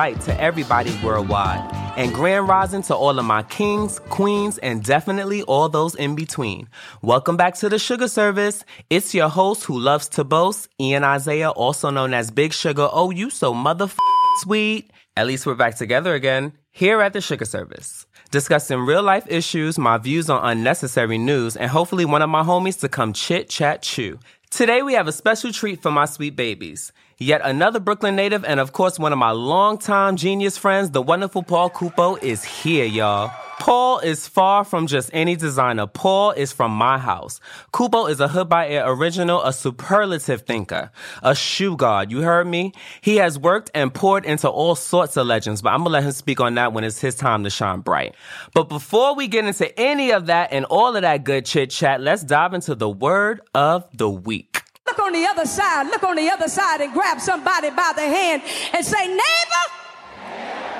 light 0.00 0.18
to 0.18 0.40
everybody 0.40 0.98
worldwide. 1.04 1.62
And 1.98 2.14
grand 2.14 2.48
rising 2.48 2.80
to 2.84 2.94
all 2.94 3.18
of 3.18 3.26
my 3.26 3.42
kings, 3.42 3.98
queens, 4.08 4.56
and 4.56 4.82
definitely 4.82 5.42
all 5.42 5.68
those 5.68 5.94
in 5.94 6.14
between. 6.14 6.70
Welcome 7.02 7.36
back 7.36 7.54
to 7.56 7.68
the 7.68 7.76
Shugga 7.76 8.08
Service. 8.08 8.64
It's 8.88 9.14
your 9.14 9.28
host 9.28 9.64
who 9.64 9.78
loves 9.78 10.08
to 10.16 10.24
boast, 10.24 10.70
Ian 10.80 11.04
Isaiah, 11.04 11.50
also 11.50 11.90
known 11.90 12.14
as 12.14 12.30
Big 12.30 12.54
Sugar. 12.54 12.88
Oh, 12.90 13.10
you 13.10 13.28
so 13.28 13.52
mother 13.52 13.90
sweet. 14.38 14.90
At 15.18 15.26
least 15.26 15.44
we're 15.44 15.62
back 15.64 15.76
together 15.76 16.14
again 16.14 16.54
here 16.70 17.02
at 17.02 17.12
the 17.12 17.18
Shugga 17.18 17.46
Service 17.46 18.06
discussing 18.30 18.78
real 18.78 19.02
life 19.02 19.26
issues, 19.28 19.76
my 19.76 19.98
views 19.98 20.30
on 20.30 20.40
unnecessary 20.50 21.18
news, 21.18 21.56
and 21.56 21.68
hopefully 21.68 22.04
one 22.04 22.22
of 22.22 22.30
my 22.30 22.44
homies 22.44 22.78
to 22.80 22.88
come 22.88 23.12
chit 23.12 23.50
chat 23.50 23.82
chew. 23.82 24.18
Today 24.50 24.82
we 24.82 24.94
have 24.94 25.08
a 25.08 25.12
special 25.12 25.52
treat 25.52 25.82
for 25.82 25.90
my 25.90 26.06
sweet 26.06 26.36
babies. 26.36 26.92
Yet 27.22 27.42
another 27.44 27.80
Brooklyn 27.80 28.16
native, 28.16 28.46
and 28.46 28.58
of 28.58 28.72
course 28.72 28.98
one 28.98 29.12
of 29.12 29.18
my 29.18 29.32
longtime 29.32 30.16
genius 30.16 30.56
friends, 30.56 30.90
the 30.92 31.02
wonderful 31.02 31.42
Paul 31.42 31.68
Cupo, 31.68 32.16
is 32.16 32.42
here, 32.42 32.86
y'all. 32.86 33.30
Paul 33.58 33.98
is 33.98 34.26
far 34.26 34.64
from 34.64 34.86
just 34.86 35.10
any 35.12 35.36
designer. 35.36 35.86
Paul 35.86 36.30
is 36.30 36.50
from 36.50 36.72
my 36.72 36.96
house. 36.96 37.38
Cupo 37.72 38.06
is 38.06 38.20
a 38.20 38.28
Hood 38.28 38.48
by 38.48 38.68
Air 38.68 38.90
original, 38.90 39.42
a 39.44 39.52
superlative 39.52 40.46
thinker, 40.46 40.90
a 41.22 41.34
shoe 41.34 41.76
god. 41.76 42.10
You 42.10 42.22
heard 42.22 42.46
me? 42.46 42.72
He 43.02 43.16
has 43.16 43.38
worked 43.38 43.70
and 43.74 43.92
poured 43.92 44.24
into 44.24 44.48
all 44.48 44.74
sorts 44.74 45.18
of 45.18 45.26
legends, 45.26 45.60
but 45.60 45.74
I'm 45.74 45.80
gonna 45.80 45.90
let 45.90 46.04
him 46.04 46.12
speak 46.12 46.40
on 46.40 46.54
that 46.54 46.72
when 46.72 46.84
it's 46.84 47.02
his 47.02 47.16
time 47.16 47.44
to 47.44 47.50
shine 47.50 47.80
bright. 47.80 48.14
But 48.54 48.70
before 48.70 49.14
we 49.14 49.28
get 49.28 49.44
into 49.44 49.78
any 49.78 50.10
of 50.12 50.24
that 50.28 50.54
and 50.54 50.64
all 50.64 50.96
of 50.96 51.02
that 51.02 51.24
good 51.24 51.44
chit 51.44 51.68
chat, 51.68 52.00
let's 52.00 52.24
dive 52.24 52.54
into 52.54 52.74
the 52.74 52.88
word 52.88 53.42
of 53.54 53.86
the 53.94 54.08
week. 54.08 54.59
Look 54.90 55.06
on 55.06 55.12
the 55.12 55.24
other 55.24 55.46
side, 55.46 55.86
look 55.86 56.02
on 56.02 56.16
the 56.16 56.28
other 56.28 56.48
side 56.48 56.80
and 56.80 56.92
grab 56.92 57.20
somebody 57.20 57.70
by 57.70 57.92
the 57.94 58.02
hand 58.02 58.42
and 58.74 58.84
say, 58.84 59.06
neighbor, 59.06 59.64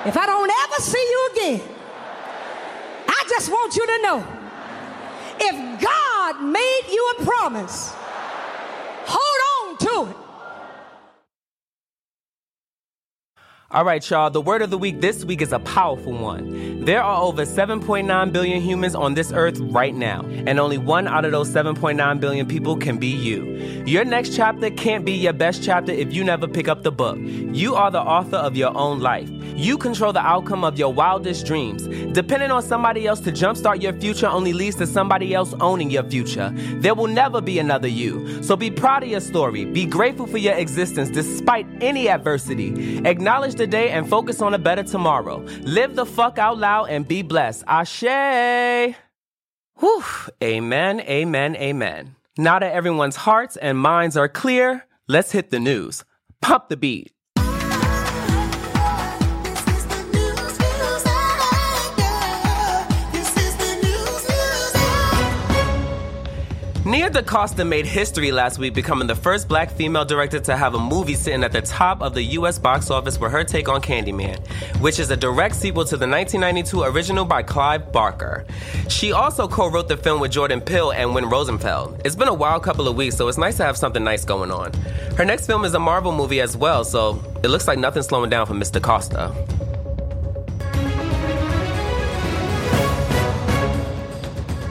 if 0.04 0.16
I 0.16 0.26
don't 0.26 0.50
ever 0.50 0.82
see 0.82 0.98
you 0.98 1.30
again, 1.32 1.68
I 3.06 3.24
just 3.28 3.50
want 3.52 3.76
you 3.76 3.86
to 3.86 4.02
know 4.02 4.26
if 5.38 5.80
God 5.80 6.42
made 6.42 6.82
you 6.90 7.12
a 7.18 7.22
promise, 7.22 7.92
hold 9.06 9.70
on 9.70 9.78
to 9.78 10.10
it. 10.10 10.19
All 13.72 13.84
right, 13.84 14.10
y'all. 14.10 14.30
The 14.30 14.40
word 14.40 14.62
of 14.62 14.70
the 14.70 14.78
week 14.78 15.00
this 15.00 15.24
week 15.24 15.40
is 15.40 15.52
a 15.52 15.60
powerful 15.60 16.12
one. 16.12 16.84
There 16.84 17.00
are 17.00 17.22
over 17.22 17.44
7.9 17.44 18.32
billion 18.32 18.60
humans 18.60 18.96
on 18.96 19.14
this 19.14 19.30
earth 19.30 19.60
right 19.60 19.94
now, 19.94 20.24
and 20.44 20.58
only 20.58 20.76
one 20.76 21.06
out 21.06 21.24
of 21.24 21.30
those 21.30 21.48
7.9 21.50 22.18
billion 22.18 22.48
people 22.48 22.76
can 22.76 22.98
be 22.98 23.06
you. 23.06 23.44
Your 23.86 24.04
next 24.04 24.34
chapter 24.34 24.70
can't 24.70 25.04
be 25.04 25.12
your 25.12 25.34
best 25.34 25.62
chapter 25.62 25.92
if 25.92 26.12
you 26.12 26.24
never 26.24 26.48
pick 26.48 26.66
up 26.66 26.82
the 26.82 26.90
book. 26.90 27.16
You 27.20 27.76
are 27.76 27.92
the 27.92 28.00
author 28.00 28.38
of 28.38 28.56
your 28.56 28.76
own 28.76 28.98
life. 28.98 29.30
You 29.60 29.76
control 29.76 30.10
the 30.10 30.26
outcome 30.26 30.64
of 30.64 30.78
your 30.78 30.90
wildest 30.90 31.44
dreams. 31.44 31.86
Depending 32.14 32.50
on 32.50 32.62
somebody 32.62 33.06
else 33.06 33.20
to 33.20 33.30
jumpstart 33.30 33.82
your 33.82 33.92
future 33.92 34.26
only 34.26 34.54
leads 34.54 34.76
to 34.76 34.86
somebody 34.86 35.34
else 35.34 35.52
owning 35.60 35.90
your 35.90 36.02
future. 36.04 36.50
There 36.80 36.94
will 36.94 37.08
never 37.08 37.42
be 37.42 37.58
another 37.58 37.86
you. 37.86 38.42
So 38.42 38.56
be 38.56 38.70
proud 38.70 39.02
of 39.02 39.10
your 39.10 39.20
story. 39.20 39.66
Be 39.66 39.84
grateful 39.84 40.26
for 40.26 40.38
your 40.38 40.54
existence 40.54 41.10
despite 41.10 41.66
any 41.82 42.08
adversity. 42.08 43.02
Acknowledge 43.04 43.56
the 43.56 43.66
day 43.66 43.90
and 43.90 44.08
focus 44.08 44.40
on 44.40 44.54
a 44.54 44.58
better 44.58 44.82
tomorrow. 44.82 45.40
Live 45.60 45.94
the 45.94 46.06
fuck 46.06 46.38
out 46.38 46.56
loud 46.56 46.88
and 46.88 47.06
be 47.06 47.20
blessed. 47.20 47.62
Ashe. 47.66 48.96
Whew. 49.78 50.04
Amen, 50.42 51.00
amen, 51.00 51.54
amen. 51.56 52.16
Now 52.38 52.60
that 52.60 52.72
everyone's 52.72 53.16
hearts 53.16 53.58
and 53.58 53.76
minds 53.76 54.16
are 54.16 54.26
clear, 54.26 54.86
let's 55.06 55.32
hit 55.32 55.50
the 55.50 55.60
news. 55.60 56.02
Pump 56.40 56.70
the 56.70 56.78
beat. 56.78 57.12
Nia 66.90 67.08
DaCosta 67.08 67.64
made 67.64 67.86
history 67.86 68.32
last 68.32 68.58
week, 68.58 68.74
becoming 68.74 69.06
the 69.06 69.14
first 69.14 69.46
black 69.46 69.70
female 69.70 70.04
director 70.04 70.40
to 70.40 70.56
have 70.56 70.74
a 70.74 70.78
movie 70.80 71.14
sitting 71.14 71.44
at 71.44 71.52
the 71.52 71.62
top 71.62 72.02
of 72.02 72.14
the 72.14 72.22
U.S. 72.38 72.58
box 72.58 72.90
office 72.90 73.16
with 73.16 73.30
her 73.30 73.44
take 73.44 73.68
on 73.68 73.80
Candyman, 73.80 74.44
which 74.80 74.98
is 74.98 75.08
a 75.12 75.16
direct 75.16 75.54
sequel 75.54 75.84
to 75.84 75.96
the 75.96 76.08
1992 76.08 76.82
original 76.82 77.24
by 77.24 77.44
Clive 77.44 77.92
Barker. 77.92 78.44
She 78.88 79.12
also 79.12 79.46
co 79.46 79.70
wrote 79.70 79.86
the 79.86 79.96
film 79.96 80.20
with 80.20 80.32
Jordan 80.32 80.60
Peele 80.60 80.90
and 80.90 81.14
Win 81.14 81.26
Rosenfeld. 81.26 82.02
It's 82.04 82.16
been 82.16 82.26
a 82.26 82.34
wild 82.34 82.64
couple 82.64 82.88
of 82.88 82.96
weeks, 82.96 83.16
so 83.16 83.28
it's 83.28 83.38
nice 83.38 83.56
to 83.58 83.62
have 83.62 83.76
something 83.76 84.02
nice 84.02 84.24
going 84.24 84.50
on. 84.50 84.72
Her 85.16 85.24
next 85.24 85.46
film 85.46 85.64
is 85.64 85.74
a 85.74 85.78
Marvel 85.78 86.10
movie 86.10 86.40
as 86.40 86.56
well, 86.56 86.82
so 86.82 87.22
it 87.44 87.50
looks 87.50 87.68
like 87.68 87.78
nothing's 87.78 88.06
slowing 88.06 88.30
down 88.30 88.46
for 88.46 88.54
Miss 88.54 88.70
DaCosta. 88.70 89.32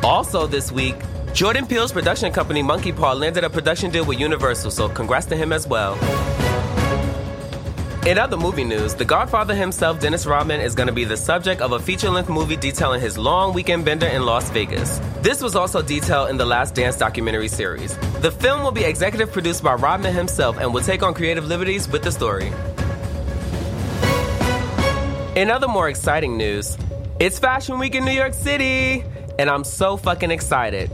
Also, 0.04 0.48
this 0.48 0.70
week, 0.70 0.98
Jordan 1.40 1.66
Peele's 1.66 1.94
production 1.94 2.34
company 2.34 2.62
Monkey 2.62 2.92
Paw 2.92 3.14
landed 3.14 3.46
a 3.46 3.50
production 3.50 3.92
deal 3.92 4.04
with 4.04 4.20
Universal, 4.20 4.72
so 4.72 4.90
congrats 4.90 5.26
to 5.28 5.38
him 5.38 5.54
as 5.54 5.66
well. 5.66 5.94
In 8.06 8.18
other 8.18 8.36
movie 8.36 8.66
news, 8.66 8.94
The 8.94 9.06
Godfather 9.06 9.56
himself, 9.56 10.02
Dennis 10.02 10.26
Rodman, 10.26 10.60
is 10.60 10.76
going 10.76 10.88
to 10.88 10.94
be 10.94 11.06
the 11.06 11.16
subject 11.16 11.62
of 11.62 11.72
a 11.72 11.80
feature 11.80 12.10
length 12.10 12.28
movie 12.28 12.58
detailing 12.58 13.00
his 13.00 13.18
long 13.18 13.54
weekend 13.54 13.86
bender 13.86 14.08
in 14.08 14.26
Las 14.26 14.50
Vegas. 14.50 15.00
This 15.22 15.42
was 15.42 15.56
also 15.56 15.82
detailed 15.82 16.30
in 16.30 16.36
the 16.36 16.46
Last 16.46 16.76
Dance 16.76 16.98
documentary 16.98 17.48
series. 17.48 17.96
The 18.20 18.32
film 18.32 18.62
will 18.62 18.74
be 18.74 18.84
executive 18.84 19.32
produced 19.32 19.64
by 19.64 19.76
Rodman 19.76 20.14
himself 20.14 20.58
and 20.58 20.74
will 20.74 20.84
take 20.84 21.04
on 21.04 21.14
creative 21.14 21.48
liberties 21.48 21.88
with 21.88 22.04
the 22.04 22.12
story. 22.12 22.48
In 25.38 25.50
other 25.50 25.70
more 25.70 25.88
exciting 25.88 26.36
news, 26.36 26.78
it's 27.22 27.40
Fashion 27.40 27.80
Week 27.80 27.96
in 27.96 28.04
New 28.04 28.12
York 28.12 28.34
City, 28.34 29.06
and 29.40 29.50
I'm 29.50 29.64
so 29.64 29.96
fucking 29.96 30.32
excited. 30.32 30.92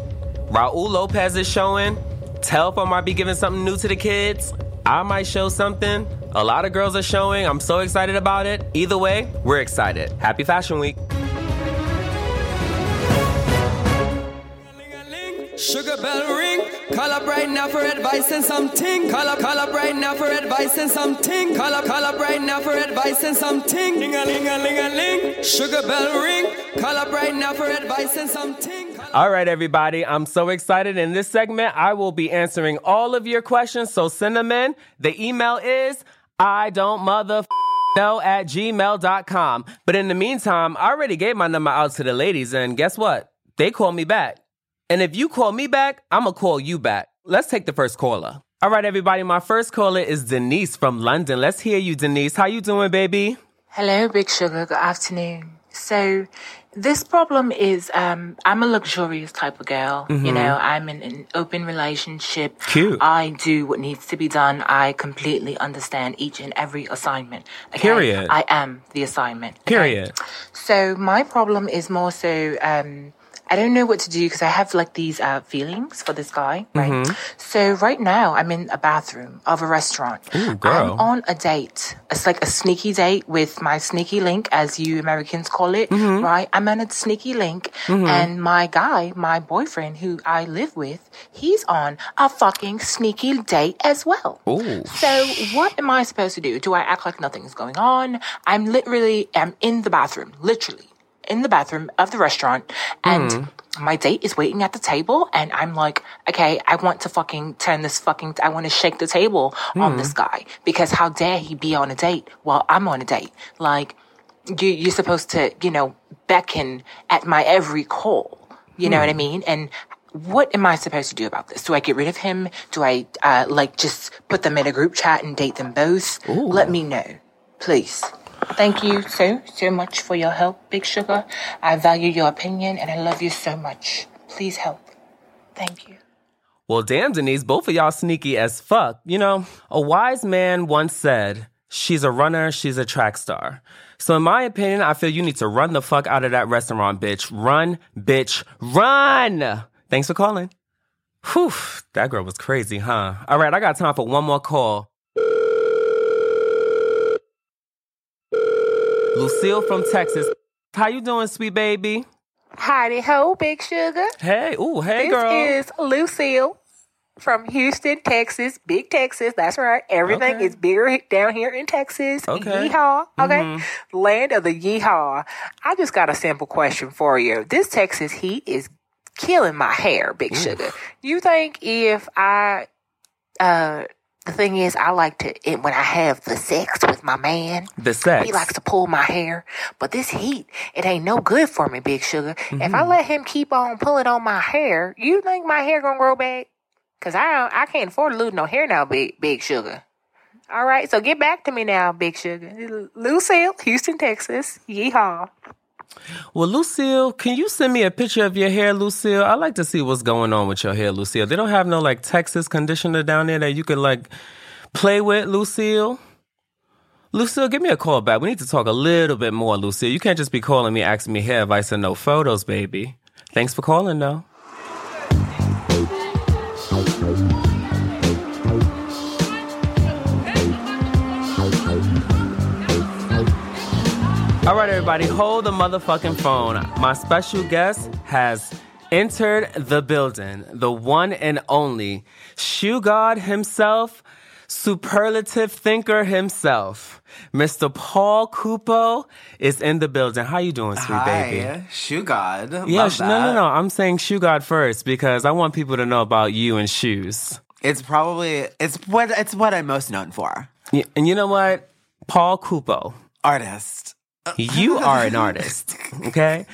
Raul 0.50 0.89
Lopez 0.89 1.35
is 1.35 1.47
showing. 1.47 1.95
Telfar 2.39 2.88
might 2.88 3.01
be 3.01 3.13
giving 3.13 3.35
something 3.35 3.63
new 3.63 3.78
to 3.78 3.88
the 3.88 3.95
kids. 3.95 4.53
I 4.85 5.01
might 5.03 5.25
show 5.25 5.50
something. 5.50 6.07
A 6.33 6.44
lot 6.44 6.66
of 6.66 6.73
girls 6.73 6.95
are 6.95 7.01
showing. 7.01 7.45
I'm 7.45 7.59
so 7.59 7.79
excited 7.79 8.16
about 8.16 8.45
it. 8.45 8.63
Either 8.73 8.97
way, 8.97 9.28
we're 9.44 9.59
excited. 9.59 10.11
Happy 10.19 10.44
Fashion 10.44 10.79
Week. 10.79 10.95
Sugar 15.57 15.95
bell 16.01 16.38
ring. 16.38 16.69
Call 16.94 17.09
up 17.11 17.25
right 17.25 17.50
now 17.50 17.67
for 17.69 17.79
advice 17.79 18.29
and 18.31 18.44
something. 18.44 19.09
Call 19.09 19.28
up, 19.28 19.39
call 19.39 19.57
up 19.57 19.72
right 19.73 19.95
now 19.95 20.13
for 20.13 20.25
advice 20.25 20.78
and 20.78 20.91
something. 20.91 21.55
Call 21.55 21.73
up, 21.73 21.85
call 21.85 22.03
up 22.03 22.19
right 22.19 22.41
now 22.41 22.59
for 22.59 22.73
advice 22.73 23.23
and 23.23 23.35
something. 23.35 24.00
Ding 24.00 24.16
a 24.16 24.25
ling 24.25 24.47
a 24.47 24.57
ling 24.57 24.78
a 24.78 24.89
ling. 24.95 25.44
Sugar 25.44 25.81
bell 25.88 26.22
ring. 26.22 26.53
Call 26.78 26.97
up 26.97 27.11
right 27.11 27.34
now 27.34 27.53
for 27.53 27.66
advice 27.66 28.17
and 28.17 28.29
something. 28.29 28.84
All 29.15 29.29
right, 29.29 29.47
everybody. 29.47 30.05
I'm 30.05 30.25
so 30.25 30.49
excited. 30.49 30.97
In 30.97 31.13
this 31.13 31.29
segment, 31.29 31.73
I 31.73 31.93
will 31.93 32.11
be 32.11 32.29
answering 32.29 32.79
all 32.79 33.15
of 33.15 33.25
your 33.25 33.41
questions. 33.41 33.93
So 33.93 34.09
send 34.09 34.35
them 34.35 34.51
in. 34.51 34.75
The 34.99 35.15
email 35.25 35.55
is 35.55 36.03
I 36.37 36.69
don't 36.69 36.99
mother 36.99 37.45
know 37.95 38.19
at 38.19 38.47
gmail.com. 38.47 39.65
But 39.85 39.95
in 39.95 40.09
the 40.09 40.15
meantime, 40.15 40.75
I 40.75 40.91
already 40.91 41.15
gave 41.15 41.37
my 41.37 41.47
number 41.47 41.71
out 41.71 41.91
to 41.93 42.03
the 42.03 42.11
ladies, 42.11 42.53
and 42.53 42.75
guess 42.75 42.97
what? 42.97 43.31
They 43.55 43.71
call 43.71 43.93
me 43.93 44.03
back. 44.03 44.39
And 44.89 45.01
if 45.01 45.15
you 45.15 45.29
call 45.29 45.53
me 45.53 45.67
back, 45.67 46.03
I'm 46.11 46.23
going 46.23 46.33
to 46.33 46.37
call 46.37 46.59
you 46.59 46.77
back. 46.77 47.07
Let's 47.23 47.47
take 47.47 47.65
the 47.65 47.71
first 47.71 47.97
caller. 47.97 48.41
All 48.61 48.69
right, 48.69 48.83
everybody. 48.83 49.23
My 49.23 49.39
first 49.39 49.71
caller 49.71 50.01
is 50.01 50.25
Denise 50.25 50.75
from 50.75 50.99
London. 50.99 51.39
Let's 51.39 51.61
hear 51.61 51.77
you, 51.77 51.95
Denise. 51.95 52.35
How 52.35 52.47
you 52.47 52.59
doing, 52.59 52.91
baby? 52.91 53.37
Hello, 53.67 54.09
Big 54.09 54.29
Sugar. 54.29 54.65
Good 54.65 54.75
afternoon. 54.75 55.51
So, 55.69 56.27
this 56.75 57.03
problem 57.03 57.51
is 57.51 57.89
um, 57.93 58.37
I'm 58.45 58.61
a 58.61 58.67
luxurious 58.67 59.31
type 59.31 59.59
of 59.59 59.66
girl. 59.66 60.05
You 60.09 60.31
know, 60.31 60.57
I'm 60.59 60.89
in 60.89 61.01
an 61.01 61.27
open 61.33 61.66
relationship. 61.66 62.59
Cute. 62.61 62.97
I 63.01 63.29
do 63.29 63.66
what 63.66 63.79
needs 63.79 64.05
to 64.07 64.17
be 64.17 64.27
done. 64.27 64.61
I 64.63 64.93
completely 64.93 65.57
understand 65.57 66.16
each 66.17 66.39
and 66.39 66.53
every 66.55 66.85
assignment. 66.85 67.47
Okay? 67.69 67.79
Period. 67.79 68.27
I 68.29 68.43
am 68.47 68.83
the 68.91 69.03
assignment. 69.03 69.57
okay? 69.59 69.75
Period. 69.75 70.11
So 70.53 70.95
my 70.95 71.23
problem 71.23 71.69
is 71.69 71.89
more 71.89 72.11
so 72.11 72.57
um, 72.61 73.13
I 73.47 73.55
don't 73.55 73.73
know 73.73 73.85
what 73.85 73.99
to 74.01 74.09
do 74.09 74.21
because 74.25 74.41
I 74.41 74.47
have 74.47 74.73
like 74.73 74.93
these 74.93 75.19
uh, 75.19 75.41
feelings 75.41 76.01
for 76.01 76.13
this 76.13 76.31
guy, 76.31 76.65
right? 76.73 76.91
Mm-hmm. 76.91 77.13
So 77.37 77.73
right 77.73 77.99
now 77.99 78.33
I'm 78.35 78.51
in 78.51 78.69
a 78.71 78.77
bathroom 78.77 79.41
of 79.45 79.61
a 79.61 79.67
restaurant. 79.67 80.21
Ooh, 80.35 80.55
girl. 80.55 80.93
I'm 80.93 80.99
on 80.99 81.23
a 81.27 81.35
date. 81.35 81.95
It's 82.11 82.25
like 82.25 82.41
a 82.43 82.47
sneaky 82.47 82.93
date 82.93 83.27
with 83.29 83.61
my 83.61 83.77
sneaky 83.77 84.19
link, 84.19 84.49
as 84.51 84.79
you 84.79 84.99
Americans 84.99 85.49
call 85.49 85.75
it, 85.75 85.89
Mm-hmm. 85.89 86.23
right? 86.23 86.49
I'm 86.53 86.67
on 86.67 86.79
a 86.81 86.89
sneaky 86.89 87.33
link, 87.33 87.71
and 87.87 88.41
my 88.41 88.67
guy, 88.67 89.13
my 89.15 89.39
boyfriend, 89.39 89.97
who 89.97 90.19
I 90.25 90.45
live 90.45 90.75
with, 90.75 91.09
he's 91.31 91.63
on 91.65 91.97
a 92.17 92.27
fucking 92.29 92.79
sneaky 92.79 93.41
date 93.43 93.77
as 93.83 94.05
well. 94.05 94.41
Ooh. 94.49 94.83
So 94.85 95.27
what 95.53 95.77
am 95.77 95.89
I 95.89 96.03
supposed 96.03 96.35
to 96.35 96.41
do? 96.41 96.59
Do 96.59 96.73
I 96.73 96.81
act 96.81 97.05
like 97.05 97.19
nothing's 97.21 97.53
going 97.53 97.77
on? 97.77 98.19
I'm 98.47 98.65
literally 98.65 99.29
am 99.35 99.55
in 99.61 99.83
the 99.83 99.89
bathroom, 99.89 100.33
literally 100.41 100.89
in 101.27 101.41
the 101.41 101.49
bathroom 101.49 101.89
of 101.97 102.11
the 102.11 102.17
restaurant, 102.17 102.72
and 103.03 103.29
mm-hmm. 103.31 103.83
my 103.83 103.95
date 103.95 104.23
is 104.23 104.37
waiting 104.37 104.63
at 104.63 104.73
the 104.73 104.79
table 104.79 105.29
and 105.33 105.51
I'm 105.51 105.73
like, 105.73 106.03
okay, 106.29 106.59
I 106.67 106.75
want 106.75 107.01
to 107.01 107.09
fucking 107.09 107.55
turn 107.55 107.81
this 107.81 107.99
fucking, 107.99 108.35
I 108.41 108.49
want 108.49 108.66
to 108.66 108.69
shake 108.69 108.99
the 108.99 109.07
table 109.07 109.53
on 109.75 109.97
this 109.97 110.13
mm-hmm. 110.13 110.23
guy 110.23 110.45
because 110.63 110.91
how 110.91 111.09
dare 111.09 111.39
he 111.39 111.55
be 111.55 111.75
on 111.75 111.91
a 111.91 111.95
date 111.95 112.29
while 112.43 112.66
I'm 112.69 112.87
on 112.87 113.01
a 113.01 113.05
date? 113.05 113.31
Like, 113.59 113.95
you, 114.59 114.69
you're 114.69 114.91
supposed 114.91 115.29
to, 115.31 115.53
you 115.61 115.72
know, 115.72 115.95
beckon 116.27 116.83
at 117.09 117.25
my 117.25 117.43
every 117.43 117.83
call. 117.83 118.39
You 118.78 118.89
know 118.89 118.99
what 118.99 119.09
I 119.09 119.13
mm-hmm. 119.13 119.17
mean? 119.17 119.43
And 119.47 119.69
what 120.11 120.53
am 120.53 120.66
I 120.66 120.75
supposed 120.75 121.09
to 121.09 121.16
do 121.16 121.25
about 121.25 121.47
this? 121.47 121.63
Do 121.63 121.73
I 121.73 121.79
get 121.79 121.95
rid 121.95 122.07
of 122.07 122.17
him? 122.17 122.49
Do 122.71 122.83
I, 122.83 123.07
uh, 123.23 123.45
like 123.49 123.78
just 123.78 124.11
put 124.29 124.43
them 124.43 124.57
in 124.57 124.67
a 124.67 124.71
group 124.71 124.93
chat 124.93 125.23
and 125.23 125.35
date 125.35 125.55
them 125.55 125.71
both? 125.73 126.19
Let 126.28 126.69
me 126.69 126.83
know, 126.83 127.17
please. 127.59 128.03
Thank 128.53 128.83
you 128.83 129.01
so, 129.03 129.41
so 129.53 129.71
much 129.71 130.01
for 130.01 130.15
your 130.15 130.31
help, 130.31 130.69
Big 130.69 130.85
Sugar. 130.85 131.25
I 131.61 131.75
value 131.75 132.09
your 132.09 132.27
opinion 132.27 132.77
and 132.77 132.89
I 132.89 133.01
love 133.01 133.21
you 133.21 133.29
so 133.29 133.57
much. 133.57 134.07
Please 134.29 134.57
help. 134.57 134.79
Thank 135.55 135.87
you. 135.87 135.97
Well, 136.67 136.81
damn, 136.81 137.11
Denise, 137.11 137.43
both 137.43 137.67
of 137.67 137.75
y'all 137.75 137.91
sneaky 137.91 138.37
as 138.37 138.59
fuck. 138.59 138.99
You 139.05 139.19
know, 139.19 139.45
a 139.69 139.79
wise 139.79 140.25
man 140.25 140.67
once 140.67 140.95
said, 140.95 141.47
She's 141.69 142.03
a 142.03 142.11
runner, 142.11 142.51
she's 142.51 142.77
a 142.77 142.85
track 142.85 143.17
star. 143.17 143.61
So, 143.97 144.15
in 144.15 144.23
my 144.23 144.43
opinion, 144.43 144.81
I 144.81 144.93
feel 144.93 145.09
you 145.09 145.21
need 145.21 145.37
to 145.37 145.47
run 145.47 145.73
the 145.73 145.81
fuck 145.81 146.07
out 146.07 146.23
of 146.23 146.31
that 146.31 146.47
restaurant, 146.47 147.01
bitch. 147.01 147.29
Run, 147.31 147.79
bitch, 147.97 148.43
run! 148.61 149.63
Thanks 149.89 150.07
for 150.07 150.13
calling. 150.13 150.51
Whew, 151.33 151.51
that 151.93 152.09
girl 152.09 152.23
was 152.23 152.35
crazy, 152.35 152.77
huh? 152.77 153.15
All 153.27 153.39
right, 153.39 153.53
I 153.53 153.59
got 153.59 153.77
time 153.77 153.93
for 153.93 154.07
one 154.07 154.23
more 154.23 154.39
call. 154.39 154.89
Lucille 159.16 159.62
from 159.62 159.84
Texas. 159.91 160.28
How 160.73 160.88
you 160.88 161.02
doing, 161.02 161.28
sweet 161.28 161.53
baby? 161.53 162.06
Howdy 162.58 163.02
ho, 163.02 163.35
Big 163.35 163.62
Sugar. 163.62 164.06
Hey, 164.20 164.56
ooh, 164.59 164.82
hey, 164.82 165.03
this 165.03 165.12
girl. 165.12 165.29
This 165.32 165.66
is 165.67 165.72
Lucille 165.79 166.58
from 167.20 167.46
Houston, 167.50 168.02
Texas. 168.02 168.59
Big 168.66 168.90
Texas. 168.90 169.34
That's 169.35 169.58
right. 169.58 169.84
Everything 169.90 170.35
Okay. 170.35 170.46
is 170.46 170.56
bigger 170.56 170.97
down 171.09 171.34
here 171.34 171.50
in 171.50 171.66
Texas. 171.66 172.28
Okay. 172.28 172.70
Yeehaw. 172.70 173.06
Okay. 173.20 173.59
Land 173.94 174.32
of 174.32 174.44
the 174.44 174.58
yeehaw. 174.58 175.26
I 175.64 175.76
just 175.76 175.94
got 175.94 176.09
a 176.09 176.16
simple 176.16 176.47
question 176.47 176.91
for 176.91 177.17
you. 177.20 177.46
This 177.50 177.70
Texas 177.70 178.12
heat 178.12 178.44
is 178.46 178.70
killing 179.17 179.56
my 179.56 179.72
hair, 179.73 180.14
Big 180.14 180.35
Sugar. 180.35 180.72
You 181.02 181.20
think 181.22 181.59
if 181.62 182.08
I, 182.17 182.67
uh, 183.40 183.84
the 184.25 184.31
thing 184.31 184.57
is, 184.57 184.75
I 184.75 184.91
like 184.91 185.19
to, 185.19 185.49
it, 185.49 185.61
when 185.61 185.73
I 185.73 185.81
have 185.83 186.23
the 186.25 186.35
sex 186.35 186.79
with 186.87 187.03
my 187.03 187.16
man, 187.16 187.67
the 187.77 187.93
sex. 187.93 188.25
he 188.25 188.33
likes 188.33 188.53
to 188.53 188.61
pull 188.61 188.87
my 188.87 189.03
hair, 189.03 189.45
but 189.79 189.91
this 189.91 190.09
heat, 190.09 190.47
it 190.73 190.85
ain't 190.85 191.05
no 191.05 191.19
good 191.19 191.49
for 191.49 191.67
me, 191.69 191.79
Big 191.79 192.01
Sugar. 192.03 192.31
If 192.31 192.37
Mm-hmm. 192.49 192.75
I 192.75 192.85
let 192.87 193.05
him 193.05 193.23
keep 193.23 193.53
on 193.53 193.77
pulling 193.77 194.07
on 194.07 194.23
my 194.23 194.39
hair, 194.39 194.93
you 194.97 195.22
think 195.22 195.45
my 195.45 195.59
hair 195.59 195.81
gonna 195.81 195.97
grow 195.99 196.16
back? 196.16 196.47
Cause 197.01 197.13
I 197.16 197.31
don't, 197.33 197.53
I 197.53 197.66
can't 197.67 197.89
afford 197.89 198.13
to 198.13 198.17
lose 198.19 198.33
no 198.33 198.45
hair 198.45 198.66
now, 198.67 198.83
Big 198.85 199.19
Big 199.22 199.41
Sugar. 199.43 199.83
All 200.51 200.66
right, 200.66 200.89
so 200.89 201.01
get 201.01 201.19
back 201.19 201.43
to 201.45 201.51
me 201.51 201.63
now, 201.63 201.91
Big 201.91 202.17
Sugar. 202.17 202.89
Lucille, 202.95 203.53
Houston, 203.63 203.97
Texas. 203.97 204.59
Yeehaw. 204.67 205.29
Well, 206.34 206.47
Lucille, 206.47 207.14
can 207.14 207.35
you 207.35 207.49
send 207.49 207.73
me 207.73 207.84
a 207.84 207.91
picture 207.91 208.26
of 208.26 208.37
your 208.37 208.49
hair, 208.49 208.73
Lucille? 208.73 209.23
I 209.23 209.35
like 209.35 209.55
to 209.55 209.66
see 209.66 209.82
what's 209.82 210.03
going 210.03 210.34
on 210.34 210.47
with 210.47 210.64
your 210.64 210.73
hair, 210.73 210.91
Lucille. 210.91 211.26
They 211.26 211.35
don't 211.35 211.49
have 211.49 211.67
no 211.67 211.79
like 211.79 212.02
Texas 212.02 212.47
conditioner 212.47 213.03
down 213.03 213.28
there 213.28 213.40
that 213.40 213.52
you 213.52 213.64
could 213.64 213.78
like 213.78 214.09
play 214.73 215.02
with, 215.02 215.28
Lucille. 215.28 215.99
Lucille, 217.11 217.47
give 217.47 217.61
me 217.61 217.70
a 217.70 217.78
call 217.78 218.02
back. 218.02 218.20
We 218.20 218.29
need 218.29 218.40
to 218.40 218.47
talk 218.47 218.67
a 218.67 218.72
little 218.72 219.16
bit 219.16 219.34
more, 219.34 219.58
Lucille. 219.58 219.90
You 219.90 219.99
can't 219.99 220.17
just 220.17 220.32
be 220.32 220.41
calling 220.41 220.73
me 220.73 220.82
asking 220.82 221.14
me 221.14 221.22
hair 221.22 221.43
advice 221.43 221.72
and 221.72 221.82
no 221.82 221.96
photos, 221.96 222.43
baby. 222.43 222.97
Thanks 223.31 223.53
for 223.53 223.61
calling, 223.61 223.99
though. 223.99 224.26
All 234.47 234.55
right, 234.55 234.69
everybody, 234.69 235.07
hold 235.07 235.45
the 235.45 235.51
motherfucking 235.51 236.17
phone. 236.21 236.55
My 236.79 236.93
special 236.93 237.41
guest 237.43 237.89
has 238.03 238.53
entered 238.91 239.51
the 239.55 239.81
building. 239.81 240.45
The 240.53 240.71
one 240.71 241.13
and 241.13 241.39
only 241.49 242.03
shoe 242.37 242.79
god 242.79 243.17
himself, 243.17 244.03
superlative 244.47 245.51
thinker 245.51 246.03
himself, 246.03 247.01
Mr. 247.33 247.73
Paul 247.73 248.27
Cupo 248.27 249.07
is 249.39 249.61
in 249.61 249.79
the 249.79 249.87
building. 249.87 250.25
How 250.25 250.37
you 250.37 250.51
doing, 250.51 250.77
sweet 250.77 251.03
baby? 251.05 251.39
Hi, 251.41 251.63
shoe 251.71 252.03
god. 252.03 252.69
Yeah, 252.69 252.89
sh- 252.89 252.99
no, 252.99 253.07
no, 253.07 253.33
no. 253.33 253.45
I'm 253.45 253.71
saying 253.71 253.97
shoe 253.97 254.19
god 254.19 254.43
first 254.43 254.85
because 254.85 255.25
I 255.25 255.31
want 255.31 255.55
people 255.55 255.75
to 255.77 255.87
know 255.87 256.01
about 256.01 256.33
you 256.33 256.57
and 256.57 256.69
shoes. 256.69 257.39
It's 257.63 257.81
probably 257.81 258.47
it's 258.59 258.77
what 258.88 259.09
it's 259.09 259.33
what 259.33 259.55
I'm 259.55 259.65
most 259.65 259.89
known 259.89 260.12
for. 260.12 260.50
Y- 260.71 260.83
And 260.95 261.07
you 261.07 261.15
know 261.15 261.25
what? 261.27 261.67
Paul 262.05 262.38
Cupo, 262.38 262.93
Artist. 263.24 263.94
You 264.38 264.77
are 264.79 265.03
an 265.05 265.15
artist, 265.15 265.75
okay? 266.07 266.45